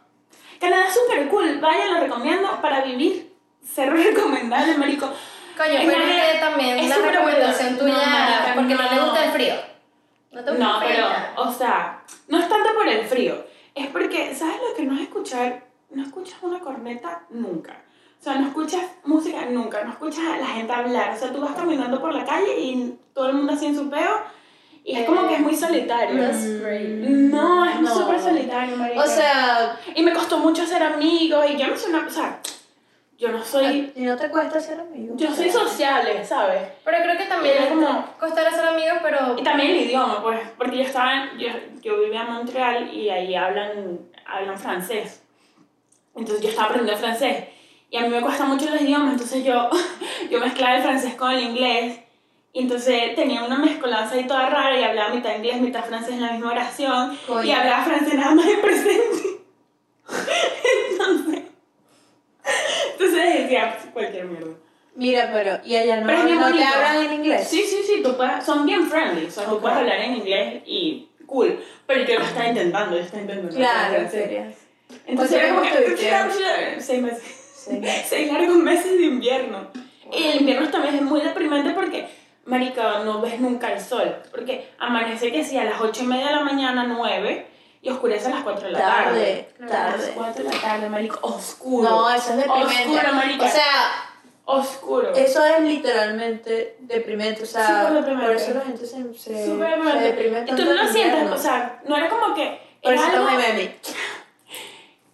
[0.60, 3.32] Canadá es súper cool, vayan, lo recomiendo para vivir.
[3.74, 5.06] Ser recomendable, marico.
[5.56, 7.94] Coño, Es pero la- que también es la recomendación bueno.
[7.94, 8.82] tuya, No, porque no.
[8.94, 9.54] le gusta el frío.
[10.30, 11.06] No te gusta No, pero,
[11.36, 15.02] o sea, no es tanto por el frío, es porque, ¿sabes lo que no es
[15.02, 15.64] escuchar?
[15.90, 17.82] No escuchas una corneta nunca.
[18.20, 21.14] O sea, no escuchas música nunca, no escuchas a la gente hablar.
[21.14, 23.88] O sea, tú vas caminando por la calle y todo el mundo así en su
[23.88, 24.20] peo
[24.84, 26.20] y es como que es muy solitario.
[26.20, 26.88] That's great.
[26.88, 27.94] No, es No.
[27.94, 29.02] súper solitario, marica.
[29.02, 32.06] O sea, Y me costó mucho hacer amigos y yo no soy una...
[32.06, 32.40] O sea,
[33.16, 33.92] yo no soy...
[33.96, 35.14] y no te cuesta ser amigo.
[35.16, 36.62] Yo soy sociable, ¿sabes?
[36.84, 40.22] Pero creo que también es como- como costar ser amigos, pero Y también el idioma,
[40.22, 41.48] pues, porque yo estaba, en- yo,
[41.82, 45.22] yo vivía en Montreal y ahí hablan, hablan francés.
[46.18, 47.44] Entonces yo estaba aprendiendo francés.
[47.90, 49.70] Y a mí me cuesta mucho los idiomas, entonces yo,
[50.30, 52.00] yo mezclaba el francés con el inglés.
[52.52, 56.22] Y entonces tenía una mezcolanza ahí toda rara y hablaba mitad inglés, mitad francés en
[56.22, 57.16] la misma oración.
[57.26, 57.44] Coño.
[57.44, 59.22] Y hablaba francés nada más en presente.
[60.90, 61.42] entonces,
[62.92, 64.54] entonces decía cualquier mierda.
[64.94, 67.46] Mira, pero, ¿y allá no, Pero es no te hablan en inglés?
[67.48, 69.60] Sí, sí, sí, tú puedes, son bien friendly, o sea, tú Ok.
[69.60, 73.54] puedes hablar en inglés y cool, pero yo lo estaba intentando, yo estaba intentando.
[73.54, 74.42] Claro, en serio.
[75.06, 77.22] Entonces era como ¿Cuánto que, seis meses,
[78.08, 79.68] seis largos meses de invierno.
[80.12, 82.08] Y el invierno también es muy deprimente porque,
[82.46, 86.28] marica, no ves nunca el sol, porque amanece que sí a las ocho y media
[86.28, 87.46] de la mañana, nueve,
[87.82, 89.48] y oscurece a las cuatro de la tarde.
[89.58, 90.12] Tarde, A las tarde.
[90.14, 91.88] cuatro de la tarde, marica, oscuro.
[91.88, 92.88] No, eso es deprimente.
[92.96, 93.44] Oscuro, marica.
[93.44, 93.92] O sea,
[94.46, 95.14] oscuro.
[95.14, 97.42] eso es literalmente deprimente.
[97.42, 98.26] O sea, Súper deprimente.
[98.26, 100.00] por eso la gente se, se, Súper se deprimente.
[100.00, 102.60] deprime Y tú no lo en sientes, o sea, no era como que.
[102.82, 103.28] Por Era eso algo.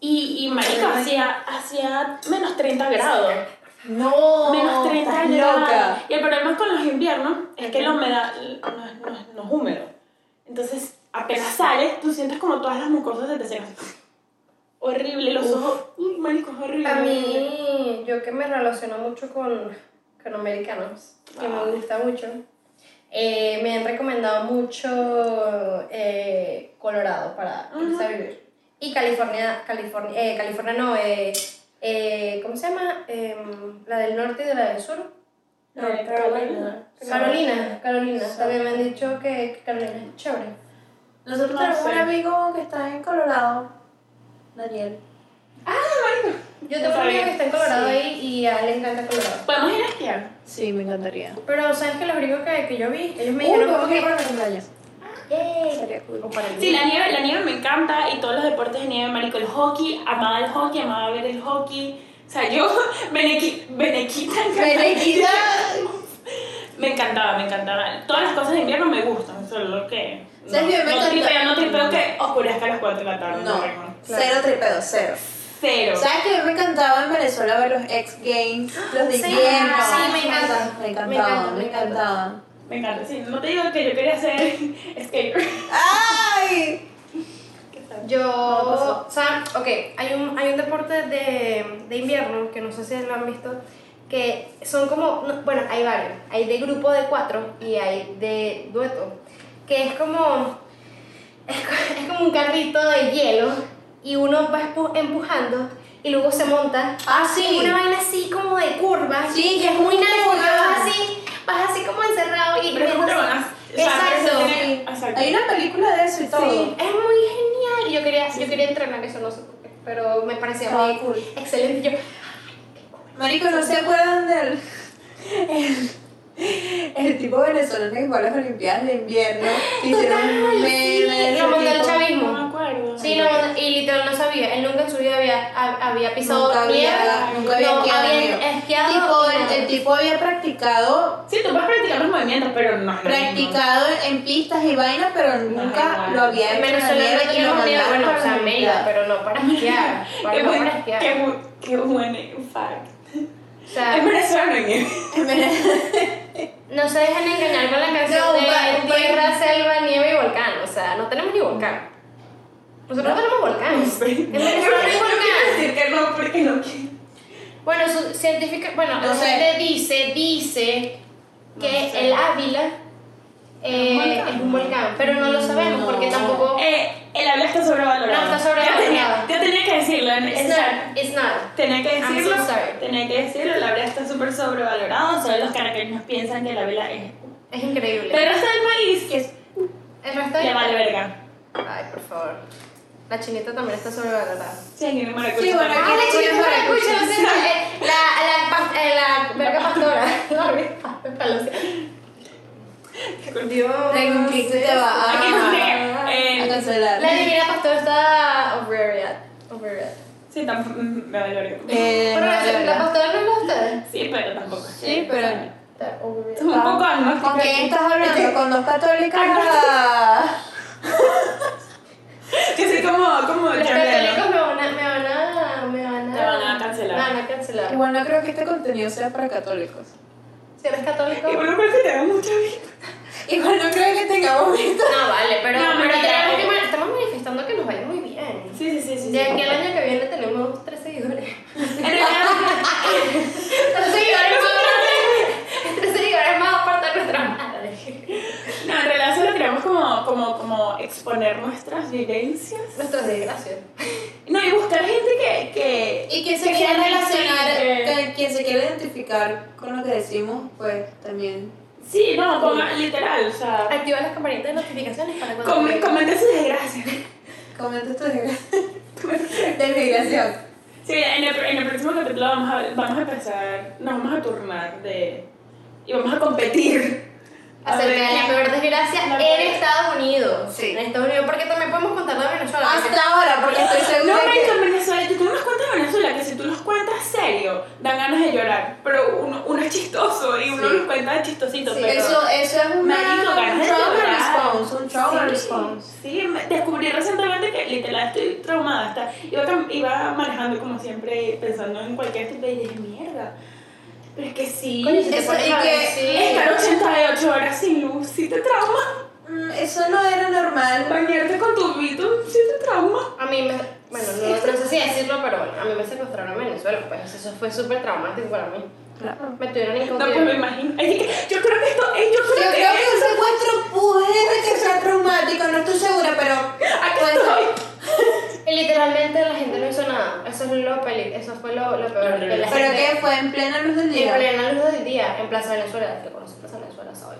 [0.04, 3.32] Y, y marica, hacía, hacía menos 30 grados.
[3.84, 5.60] No, menos 30 estás grados.
[5.60, 6.04] loca.
[6.08, 9.50] Y el problema con los inviernos es que la humedad no es, no no es
[9.50, 9.86] húmedo.
[10.46, 13.74] Entonces, apenas sales, tú sientes como todas las mucosas se te secan.
[14.78, 15.84] Horrible, los ojos.
[15.96, 16.88] Uy, marico, es horrible.
[16.88, 19.74] a mí, yo que me relaciono mucho con,
[20.22, 22.26] con americanos, que me gusta mucho,
[23.10, 28.43] eh, me han recomendado mucho eh, Colorado para irse a vivir.
[28.80, 31.32] Y California, California, eh, California no, eh,
[31.80, 33.04] eh, ¿cómo se llama?
[33.08, 35.12] Em, la del norte y de la del sur.
[35.74, 36.86] No, Eh, Carolina.
[37.08, 38.24] Carolina, Carolina.
[38.38, 40.44] También me han dicho que, que Carolina es chévere.
[41.24, 43.70] Nosotros No tenemos un amigo que está en Colorado,
[44.54, 44.98] Daniel.
[46.68, 47.92] Yo tengo un amigo que está en Colorado Sí.
[47.92, 49.36] ahí y a él le encanta Colorado.
[49.46, 50.28] ¿Podemos ir a esquiar?
[50.44, 51.34] Sí, me encantaría.
[51.46, 53.92] Pero, ¿sabes que Los gringos que, que yo vi, ellos me Uy, dijeron vamos como
[53.92, 54.08] a ir que...
[54.10, 54.64] para mi cumpleaños.
[56.60, 59.46] Sí, la nieve, la nieve me encanta y todos los deportes de nieve, marico, el
[59.46, 62.00] hockey, amaba el hockey, amaba ver el hockey.
[62.26, 62.68] O sea, yo,
[63.12, 65.28] Benequi- Benequita, Benequita.
[66.78, 67.84] Me encantaba, me encantaba.
[68.06, 70.26] Todas las cosas de invierno me gustan, solo que.
[70.46, 73.42] No, no tripeo, no tripeo que oscurezca a las 4 de la tarde.
[73.44, 73.94] No, no.
[74.02, 75.14] cero tripeo, cero.
[75.60, 75.96] Cero.
[75.98, 79.30] ¿Sabes que a mí me encantaba en Venezuela ver los X Games, los de Sí,
[79.30, 79.76] invierno?
[79.78, 80.70] sí, me encanta.
[80.78, 81.84] Me Me encanta, encantaban, me me encanta.
[81.84, 82.42] encantaban.
[82.68, 83.22] Me encanta, sí.
[83.28, 84.56] No te digo que yo quería ser
[85.04, 85.46] skater.
[85.70, 86.88] ¡Ay!
[88.06, 88.20] Yo,
[89.06, 93.06] o sea, ok, hay un, hay un deporte de, de invierno que no sé si
[93.06, 93.54] lo han visto,
[94.10, 98.68] que son como, no, bueno, hay varios, hay de grupo de cuatro y hay de
[98.72, 99.12] dueto,
[99.66, 100.58] que es como,
[101.46, 101.56] es,
[101.98, 103.52] es como un carrito de hielo
[104.02, 105.68] y uno va empu- empujando
[106.02, 106.98] y luego se monta.
[107.06, 107.60] Ah, sí.
[107.62, 109.32] Una vaina así como de curvas.
[109.34, 113.00] Sí, y que es muy vas así, vas así como encerrado y Pero.
[113.02, 114.38] O sea, Exacto.
[114.38, 115.20] se tiene- exacto.
[115.20, 116.50] Hay una película de eso y todo.
[116.50, 117.92] Sí, es muy genial.
[117.92, 120.98] Yo quería, yo quería entrenar eso, no sé por qué, pero me parecía Estaba muy
[120.98, 121.16] cool.
[121.36, 121.90] excelente.
[121.90, 121.98] Yo,
[123.18, 124.60] Marico, ¿no se acuerdan del...
[125.50, 125.90] El,
[126.36, 129.48] el tipo venezolano que fue a las Olimpiadas de invierno?
[129.82, 132.32] Hicieron un meme lo mandó el chavismo.
[132.32, 132.98] No me acuerdo.
[132.98, 133.24] Sí, no,
[133.56, 134.54] y literal no sabía.
[134.54, 136.88] Él nunca en su vida había, ha- había pisado Nunca nieve.
[136.92, 141.50] había, nunca había no, esquiado había esquiado Tipo, el, el tipo había practicado Sí, tú
[141.50, 146.22] puedes practicar los movimientos, pero no lo practicado en pistas y vainas, pero nunca lo
[146.22, 148.82] había hecho en la Venezuela nieve no y lo tenemos nieve, bueno, o sea, Mérida,
[148.84, 150.06] pero no para esquiar.
[150.22, 151.00] Para, Qué no buen, para esquiar.
[151.00, 152.16] qué, qué buen
[152.52, 152.93] fact.
[153.64, 154.56] O sea, En Venezuela.
[154.56, 160.10] En Venezuela- no se dejan engañar con la canción No, de un tierra, selva, nieve
[160.12, 160.52] y volcán.
[160.62, 161.88] O sea, no tenemos ni volcán.
[162.88, 163.74] Nosotros no tenemos volcán.
[163.74, 165.56] En Venezuela no hay volcán.
[165.56, 166.94] decir que no, porque no quiero.
[167.64, 169.26] Bueno, su científica, bueno, No la sé.
[169.26, 170.98] gente dice, dice
[171.58, 172.06] que No sé.
[172.06, 172.62] el Ávila
[173.64, 174.94] eh, ¿Es un volcán?
[174.98, 175.86] pero no lo sabemos No.
[175.86, 176.56] porque tampoco.
[176.60, 178.12] Eh, el habla está sobrevalorado.
[178.26, 178.78] No, está sobrevalorado.
[178.80, 180.12] Yo tenía, yo tenía que decirlo.
[180.12, 181.54] en- It's not, it's not.
[181.56, 182.36] Tenía que I'm decirlo.
[182.36, 182.72] so sorry.
[182.80, 183.54] Tenía que decirlo.
[183.54, 185.22] El habla está súper sobrevalorado.
[185.22, 187.12] Solo los caraqueños piensan que el habla es.
[187.52, 188.08] Es increíble.
[188.12, 189.32] Pero el resto del país, que es,
[190.04, 190.44] el resto de.
[190.44, 191.16] le vale verga.
[191.54, 192.40] Ay, por favor.
[193.08, 194.52] La chinita también está sobrevalorada.
[194.76, 195.40] Sí, no me recuerdo.
[195.42, 197.06] Sí, bueno, Ah, la chinita maracucha.
[197.06, 197.30] siento.
[197.30, 200.04] eh, La, la, la verga pastora.
[200.30, 201.58] La verga pastora.
[203.48, 203.92] Dios.
[203.92, 205.12] Tengo un clic que te va a,
[206.44, 207.00] a cancelar.
[207.00, 209.50] La divina pastora está overreact.
[209.50, 209.96] Overreact.
[210.30, 211.56] Sí, tampoco me vale verga.
[211.68, 213.84] Eh, Pero no, la, pastora no es de ustedes.
[213.90, 214.62] Sí, pero tampoco.
[214.62, 215.28] Sí, pero...
[216.02, 216.42] Overreact.
[216.42, 217.30] Un poco agnóstica.
[217.30, 218.34] ¿Con quién estás hablando?
[218.34, 219.20] ¿Con dos católicas?
[222.56, 226.16] Yo soy como, como Los católicos me van a, me van a, me van a,
[226.16, 226.96] Te van a cancelar.
[226.96, 227.72] Me van a cancelar.
[227.72, 229.86] Igual no creo que este contenido sea para católicos.
[230.64, 231.30] Si eres católico.
[231.30, 232.56] Y bueno, creo que te da mucha vida.
[233.28, 234.82] Igual no creo que tengamos visto.
[234.90, 236.08] No, vale, pero, No, pero mentira.
[236.08, 238.42] tenemos que ma- estamos manifestando que nos vaya muy bien.
[238.56, 239.10] Sí, sí, sí, sí.
[239.12, 241.28] De aquí al año que viene tenemos tres seguidores.
[241.54, 242.08] En realidad,
[243.74, 245.76] tres seguidores más.
[245.80, 247.70] tres seguidores más aparte de nuestra madre.
[248.66, 252.62] no, en realidad solo queremos como, como, como exponer nuestras vivencias.
[252.78, 253.56] Nuestras desgracias.
[254.46, 255.50] Y buscar gente que...
[255.52, 259.90] que Y quien se que quiera relacionar, que- quien se quiera identificar con lo que
[259.90, 261.50] decimos, pues también.
[261.88, 263.66] Sí, no, ponga literal, o sea...
[263.70, 265.54] Activa las campanitas de notificaciones para cuando.
[265.54, 266.86] com- Comenta sus desgracias.
[267.58, 270.34] Comenta tu desgra- desmigración.
[270.86, 274.22] Sí, en el, en el próximo capítulo vamos a, vamos a empezar, nos vamos a
[274.22, 275.24] turnar de...
[275.86, 277.13] Y vamos a competir.
[277.64, 280.54] Acerca de la peor desgracia en Estados Unidos.
[280.54, 280.70] Sí.
[280.72, 282.68] En Estados Unidos, porque también podemos contar de Venezuela.
[282.74, 284.64] porque- Hasta ahora, porque estoy segura No, en que.
[284.70, 288.20] Venezuela, yo tengo unos cuentos de Venezuela que si tú los cuentas serio, dan ganas
[288.20, 288.76] de llorar.
[288.84, 290.74] Pero uno, uno es chistoso y uno Sí.
[290.74, 291.92] los cuenta chistosito, Sí, pero...
[292.00, 294.76] eso, eso es una, un trauma response.
[294.82, 295.92] Un trauma Sí, response.
[296.02, 298.88] Sí, descubrí recientemente que literal estoy traumada.
[298.88, 303.32] Hasta, iba, iba manejando como siempre pensando en cualquier tipo y dije, mierda.
[304.16, 304.82] Pero es que sí.
[304.84, 306.16] Coño, si te Eso, pones y a que sí.
[306.16, 309.08] Estar 88 horas sin luz, sí te trauma.
[309.28, 310.86] Mm, Eso no era normal.
[310.88, 313.14] Bañarte con tu vito, sí te trauma.
[313.18, 313.54] A mí me.
[313.90, 317.14] Bueno, no, no sé si decirlo, pero bueno, a mí me secuestraron en Venezuela, pues
[317.14, 318.64] eso fue súper traumático para mí.
[319.00, 319.34] Claro.
[319.38, 320.76] Me tuvieron en No, pues me imagino.
[320.76, 320.98] Que
[321.30, 324.56] yo creo que esto, eh, yo Yo creo que creo que un secuestro puede que
[324.60, 326.34] sea traumático, no estoy segura, pero.
[326.34, 327.22] Aquí puede ser.
[327.22, 327.44] estoy.
[328.46, 330.03] Y literalmente la gente no hizo nada.
[330.28, 332.18] Eso es lo peli, eso fue lo, lo peor.
[332.20, 334.14] Que la Pero gente, que fue en plena luz del En día.
[334.16, 337.18] plena luz del día, en Plaza Venezuela, que conoce Plaza Venezuela, ¿sabes?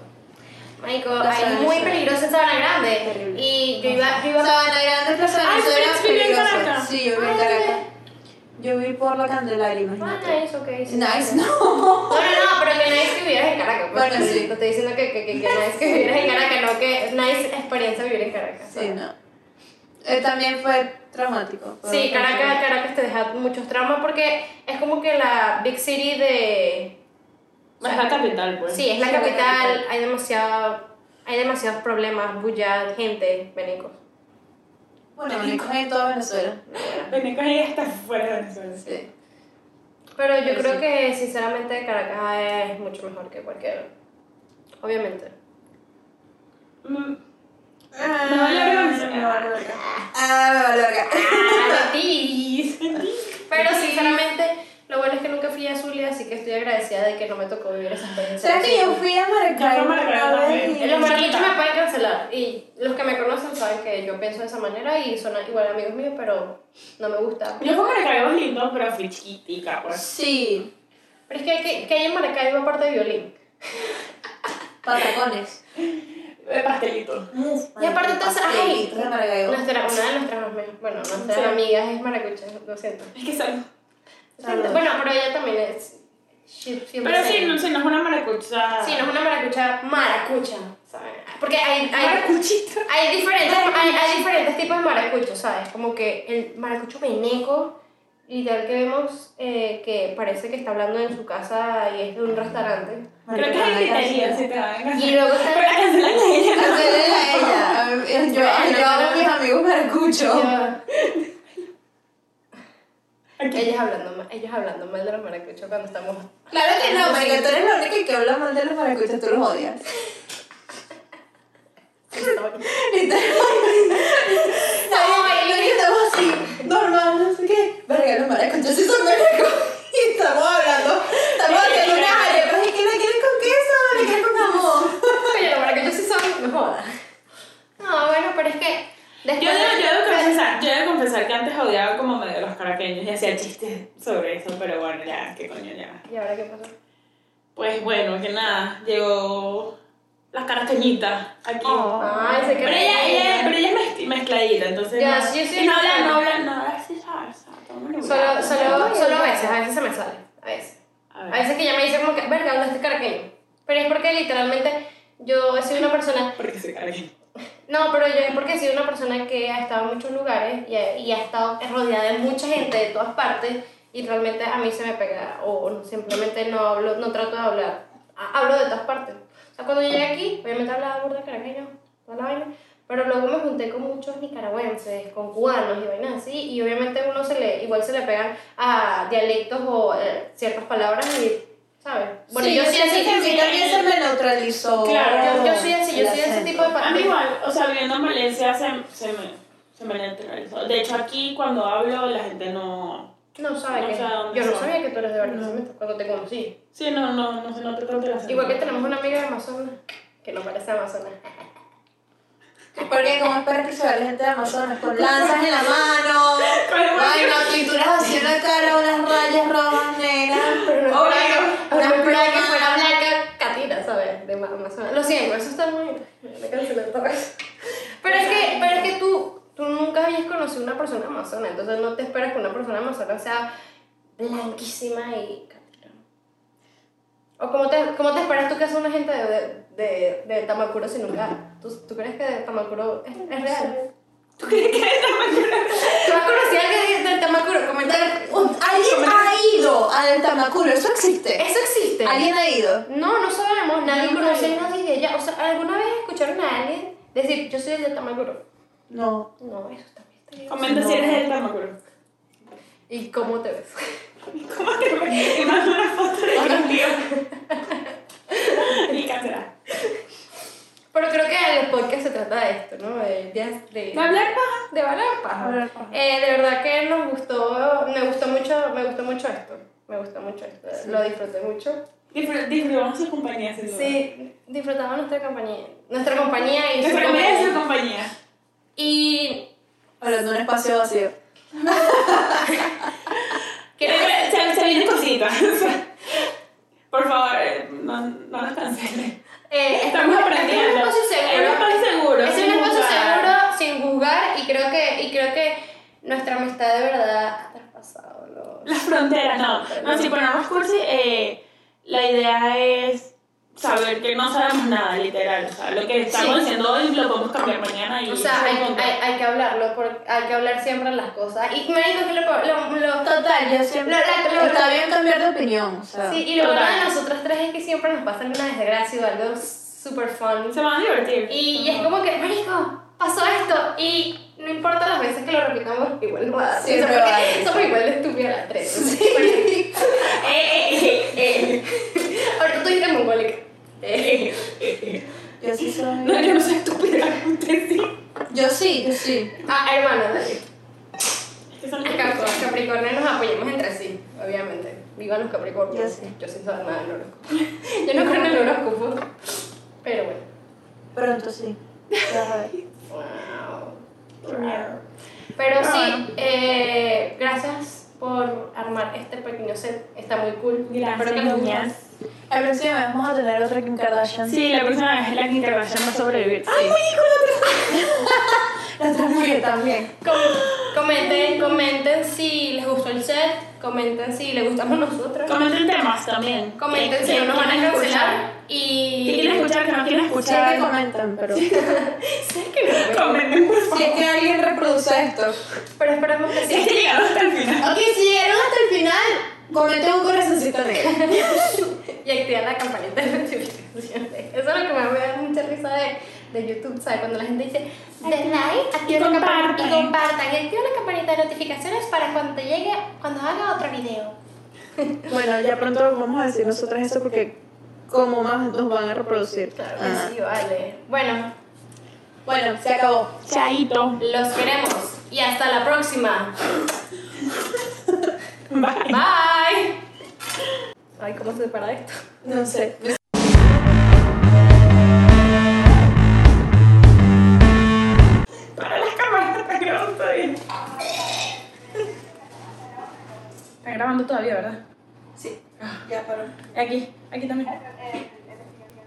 [0.81, 1.85] Marico, es muy Venezuela.
[1.85, 2.91] peligroso en Sabana Grande.
[3.13, 3.41] Terrible.
[3.41, 6.43] Y yo iba, yo iba Sabana Grande, Plaza Ay, Venezuela, en peligroso.
[6.59, 6.89] Caracas.
[6.89, 7.77] Sí, yo viví en Caracas.
[8.61, 10.41] Yo viví por la Candelaria, Ah, imagínate.
[10.41, 10.69] nice, ok.
[10.89, 11.45] sí, Nice, no.
[11.45, 13.89] No, no, no, pero que nice que vivieras en Caracas.
[13.93, 14.41] Pues, Bueno, sí.
[14.47, 17.13] Te estoy diciendo que, que, que, que nice que vivieras en Caracas, no que es
[17.13, 18.61] nice experiencia vivir en Caracas.
[18.73, 19.24] Sí, no.
[20.07, 21.79] Eh, también fue traumático.
[21.85, 26.87] Sí, Caracas, Caracas te deja muchos traumas porque es como que la big city de...
[26.87, 28.75] Es la capital, pues.
[28.75, 30.89] Sí, es la Sí, la capital, hay demasiado,
[31.27, 33.93] hay demasiados problemas, bulla, gente, venicos.
[35.17, 36.57] Bueno, me cogen en toda Venezuela.
[37.11, 38.77] Venezuela ya está fuera de Venezuela.
[38.77, 39.11] Sí.
[40.17, 40.81] Pero yo Pero creo sí.
[40.81, 43.91] que sinceramente Caracas es mucho mejor que cualquier...
[44.81, 45.31] Obviamente.
[46.85, 47.15] Mm,
[47.99, 49.13] Me vale verga Venezuela.
[50.15, 51.05] Ah, me vale verga.
[51.13, 51.93] Ah.
[53.51, 54.45] Pero sinceramente,
[54.89, 57.37] lo bueno es que nunca fui a Zulia, así que estoy agradecida de que no
[57.37, 58.51] me tocó vivir esa experiencia.
[58.51, 59.27] ¿Sabes que yo fui a?
[59.29, 60.77] Yo fui también.
[60.77, 64.41] y- Los marlichos me pueden cancelar y los que me conocen saben que yo pienso
[64.41, 66.65] de esa manera y son igual amigos míos, pero
[66.99, 67.59] no me gusta.
[67.61, 70.01] Yo fui a Maracaibo lindo, pero fui chiquitica, pues.
[70.03, 70.75] Sí,
[71.29, 73.35] Pero es que, que, que hay en Maracaibo aparte de violín.
[74.83, 75.65] patacones.
[76.47, 77.29] De pastelito.
[77.81, 78.93] Y aparte entonces, ay.
[78.95, 81.45] Nuestra, una de nuestras, bueno, nuestras Sí.
[81.45, 83.05] amigas es maracucha, lo siento.
[83.17, 83.33] Es que.
[83.37, 84.67] Salud.
[84.73, 85.97] Bueno, pero ella también es.
[86.65, 88.85] Pero sí, no, sí, no es una maracucha.
[88.85, 90.57] Sí, no es una maracucha maracucha,
[90.91, 91.13] ¿sabes?
[91.41, 92.81] Porque hay, hay, Maracuchita.
[92.91, 95.69] hay, diferentes, hay, hay diferentes tipos de maracuchos, ¿sabes?
[95.71, 97.81] Como que el maracucho veneco,
[98.29, 102.23] literal que vemos eh, que parece que está hablando en su casa y es de
[102.23, 103.09] un restaurante.
[103.27, 106.25] Creo que es el criterio, si te van a Y luego está Pero cancelan a
[106.25, 106.55] ella.
[106.63, 108.25] Cancelen a ella.
[108.33, 108.41] Yo,
[108.79, 110.45] yo a mis amigos maracuchos.
[113.39, 116.17] ellos hablando, mal- ellos hablando mal de los maracuchos cuando estamos...
[116.51, 119.27] Claro que no, porque tú eres la única que habla mal de los maracuchos, tú
[119.31, 119.81] los odias.
[126.15, 127.83] Así, normal, no sé qué.
[127.87, 129.53] Verga, los maracuchos sí son maracos.
[129.95, 131.05] Y estamos hablando,
[131.39, 135.01] estamos haciendo unas arepas y que la quieren con queso, la quieren con jamón.
[135.37, 136.43] Oye, los maracuchos sí son...
[136.53, 136.85] No jodas.
[137.79, 138.89] No, bueno, pero es que...
[139.25, 139.47] Yo debo,
[139.77, 143.05] de- yo debo confesar, yo debo confesar que antes odiaba como medio a los caraqueños
[143.07, 146.03] y hacía chistes sobre eso, pero bueno, ya, qué coño, ya.
[146.13, 146.71] ¿Y ahora qué pasó?
[147.55, 149.79] Pues bueno, que nada, llegó
[150.35, 151.67] las caraqueñitas aquí.
[151.67, 155.01] Ay, se Pero ella, ella, pero ella es mezcl- mezcladita, entonces.
[155.01, 157.51] Ya, no, sí, yo sí y no habla, no habla, no habla así salsa.
[157.69, 160.15] tómalo, Solo, solo, solo a veces, a veces se me sale.
[160.43, 160.81] A veces.
[161.15, 163.31] A A veces que ella me dice como que, verga, hablaste caraqueño.
[163.65, 164.89] Pero es porque literalmente
[165.21, 166.35] yo he sido una persona.
[166.37, 166.75] Porque soy.
[167.67, 170.69] No, pero yo es porque he sido una persona que ha estado en muchos lugares
[170.69, 174.59] y ha, y ha estado rodeada de mucha gente de todas partes y realmente a
[174.59, 177.87] mí se me pega o simplemente no hablo, no trato de hablar.
[178.17, 179.15] Ha- Hablo de todas partes.
[179.55, 181.69] O sea, cuando llegué aquí, obviamente hablaba burda caraqueño,
[182.05, 182.47] toda la vaina,
[182.89, 187.25] pero luego me junté con muchos nicaragüenses, con cubanos y vainas así, y obviamente uno
[187.25, 191.45] se le, igual se le pegan a dialectos o eh, ciertas palabras y,
[191.81, 192.09] ¿sabes?
[192.33, 194.85] Bueno, sí, yo sí siento así, que a mí también se me neutralizó.
[194.87, 197.67] Claro, yo, yo soy así, yo soy ese tipo de A mí igual, o sea,
[197.67, 199.31] viviendo en Valencia se, se me,
[199.73, 200.65] se me neutralizó.
[200.65, 203.14] De hecho, aquí cuando hablo, la gente no.
[203.39, 203.97] No sabe No que.
[203.97, 204.61] sabe dónde yo no son.
[204.61, 206.59] sabía que tú eres de Barquisimeto cuando te conocí.
[206.73, 208.33] Sí, no, no, no se nota tanto acento.
[208.33, 209.75] Igual que tenemos una amiga de Amazonas
[210.23, 211.13] que no parece Amazonas.
[212.75, 215.63] Porque como es para que se vea la gente de Amazonas con lanzas en la
[215.63, 216.37] mano,
[216.97, 220.39] vaina, pinturas así en la cara, unas rayas rojas, negras.
[220.91, 221.13] No Obvio.
[221.13, 224.27] esperaba que, no Una fuera blanca Katina, ¿sabes?
[224.27, 224.93] De Amazonas.
[224.93, 225.85] Lo siento, eso está muy.
[226.41, 227.37] Me cancelé otra vez.
[228.03, 228.44] Pero es que, pero es que tú, tú
[230.45, 233.55] a una persona amazona, entonces no te esperas que una persona amazona sea
[234.19, 235.49] blanquísima y.
[237.41, 240.43] ¿O cómo te, cómo te esperas tú que sea una gente de, de, de, de
[240.43, 241.29] Tamacuro si nunca?
[241.61, 243.91] ¿Tú, ¿Tú crees que Tamacuro es, es real?
[244.39, 244.85] ¿Tú crees que es
[246.07, 247.67] ¿Tú has conocido a alguien del Tamacuro?
[247.67, 247.95] Comenta.
[248.33, 250.71] Un- ¿Alguien ha ido al Tamacuro?
[250.71, 251.35] ¿Eso existe?
[251.43, 252.05] ¿Eso existe?
[252.07, 252.85] ¿Alguien ha ido?
[252.91, 255.17] No, no sabemos, nadie Nunca conoce a nadie de allá.
[255.17, 258.45] O sea, ¿alguna vez escucharon a alguien decir, yo soy el de Tamacuro?
[258.91, 259.35] No.
[259.41, 260.14] No, eso está bien.
[260.49, 261.69] Comenta si eres Tamacuro.
[262.89, 263.67] ¿Y cómo te ves?
[264.57, 265.39] ¿Cómo te ves?
[265.41, 266.87] Y manda una foto de contigo.
[268.93, 269.55] Y cancelar.
[270.93, 272.97] Pero creo que el podcast se trata de esto, ¿no?
[272.99, 274.69] De, de, de, ¿De hablar paja?
[274.73, 275.45] de hablar paja.
[275.47, 275.89] Hablar paja.
[275.93, 279.59] Eh, de verdad que nos gustó, me gustó mucho, me gustó mucho esto.
[279.89, 280.69] Me gustó mucho esto.
[280.91, 281.85] Lo disfruté mucho.
[282.15, 283.79] Disfr- Disfrutamos su compañía, sin duda.
[283.79, 285.67] Sí, disfrutamos nuestra compañía.
[285.91, 287.55] Nuestra compañía y su Nuestra su compañía.
[287.59, 288.19] compañía.
[288.77, 289.49] Y
[290.05, 291.11] Hablando de un espacio vacío.
[293.87, 295.33] Eh, Se, se vienen cositas.
[296.91, 299.23] Por favor, eh, no, no nos cancelen.
[299.51, 300.65] Eh, Estamos aprendiendo.
[300.65, 301.45] Es un espacio seguro.
[301.45, 302.23] Es un espacio seguro.
[302.25, 303.21] Es sin un espacio juzgar.
[303.21, 305.57] seguro, sin juzgar, y creo que, y creo que
[306.03, 308.71] nuestra amistad de verdad ha traspasado los...
[308.71, 309.63] Las fronteras, no.
[309.83, 311.45] No, si ponemos cursi, eh,
[311.85, 313.14] la idea es
[313.69, 315.47] saber que no sabemos nada, literal.
[315.51, 316.41] O sea, lo que estamos Sí.
[316.41, 319.75] diciendo hoy lo podemos cambiar mañana y O sea, se hay, hay, hay que hablarlo,
[319.75, 321.47] porque hay que hablar siempre las cosas.
[321.55, 322.21] Y me digo que lo...
[322.23, 323.95] lo, lo Total, yo siempre.
[323.95, 325.79] Lo- la- lo- Está bien cambiar de opinión.
[325.83, 326.11] O sea.
[326.13, 329.07] sí, y lo bueno de nosotras tres es que siempre nos pasa una desgracia o
[329.07, 330.53] algo super fun.
[330.53, 331.29] Se van a divertir.
[331.31, 333.75] Y es como que, marico, pasó esto.
[333.79, 336.89] Y no importa las veces que lo repitamos, igual no va a risa.
[337.45, 338.99] Somos igual de estúpidas las tres.
[339.01, 339.73] Eh,
[340.27, 341.65] eh, eh, eh.
[342.41, 343.35] Ahorita tú dices mongólica.
[343.87, 345.05] Eh.
[345.43, 345.97] Yo sí soy.
[345.97, 347.81] No, yo no soy estúpida, usted sí.
[348.33, 349.31] Yo sí, yo sí.
[349.49, 350.39] Ah, hermano, dale.
[351.69, 354.75] Son Los Cap- los Capricornios nos apoyamos entre sí, obviamente.
[354.99, 355.83] Vivan los Capricornios.
[355.83, 356.15] Yo sí.
[356.21, 357.29] Yo sí soy nada del horóscopo.
[357.87, 358.95] Yo no creo en el horóscopo.
[359.83, 360.21] Pero bueno.
[360.95, 361.57] Pronto sí.
[362.91, 364.31] Wow.
[364.31, 364.81] Qué miedo.
[365.37, 366.07] Pero sí, bueno.
[366.17, 369.87] eh, gracias por armar este pequeño set.
[369.97, 370.67] Está muy cool.
[370.71, 371.47] Gracias, Espero que les guste.
[371.47, 371.73] niñas.
[372.31, 374.29] La próxima vez vamos a tener otra Kim Kardashian.
[374.31, 376.45] Sí, la próxima vez la Kim Kardashian va a sobrevivir.
[376.47, 377.95] ¡Ay, me dijo la otra!
[378.81, 379.93] La otra mujer también.
[380.05, 385.31] Com- comenten, comenten si les gustó el set, comenten si les gustamos nosotros.
[385.31, 386.51] Comenten temas también.
[386.59, 388.15] Comenten ¿Qué- si no nos van a cancelar.
[388.49, 388.49] Escuchar?
[388.49, 389.15] ¿Qué Y.
[389.15, 389.67] quieren escuchar?
[389.67, 390.59] ¿Qué no quieren que escuchar?
[390.59, 391.35] comentan, pero.
[392.99, 393.77] Comenten, por favor.
[393.79, 395.23] Si es que alguien reproduce esto.
[395.79, 396.77] Pero esperamos que Si es que sí.
[396.77, 397.73] llegaron hasta el final.
[397.73, 399.13] Ok, si llegaron hasta el final,
[399.53, 400.91] comenten un corazoncito negro.
[402.07, 404.13] Y activar la campanita de notificaciones.
[404.35, 407.01] Eso es lo que me da mucha risa de, de YouTube, ¿sabes?
[407.01, 407.61] Cuando la gente dice,
[408.03, 410.27] den like, la campanita y compartan.
[410.35, 414.13] Y activa la campanita de notificaciones para cuando te llegue, cuando haga otro video.
[415.11, 417.39] Bueno, ya pronto vamos a decir nosotras eso porque
[417.91, 419.51] como más nos van a reproducir.
[419.53, 420.09] Claro Ah.
[420.11, 420.77] sí, vale.
[420.89, 421.33] Bueno,
[422.27, 423.09] Bueno, se acabó.
[423.29, 423.99] Chaito.
[424.01, 424.75] los queremos.
[425.11, 426.35] Y hasta la próxima.
[428.51, 428.61] Bye.
[428.61, 429.81] Bye.
[431.01, 431.93] Ay, ¿cómo se separa esto?
[432.25, 432.79] No sé.
[438.57, 440.35] Para las cámaras, está grabando todavía.
[443.59, 444.59] Está grabando todavía, ¿verdad?
[445.17, 445.41] Sí,
[445.89, 446.25] ya paró.
[446.57, 447.49] Aquí, aquí también.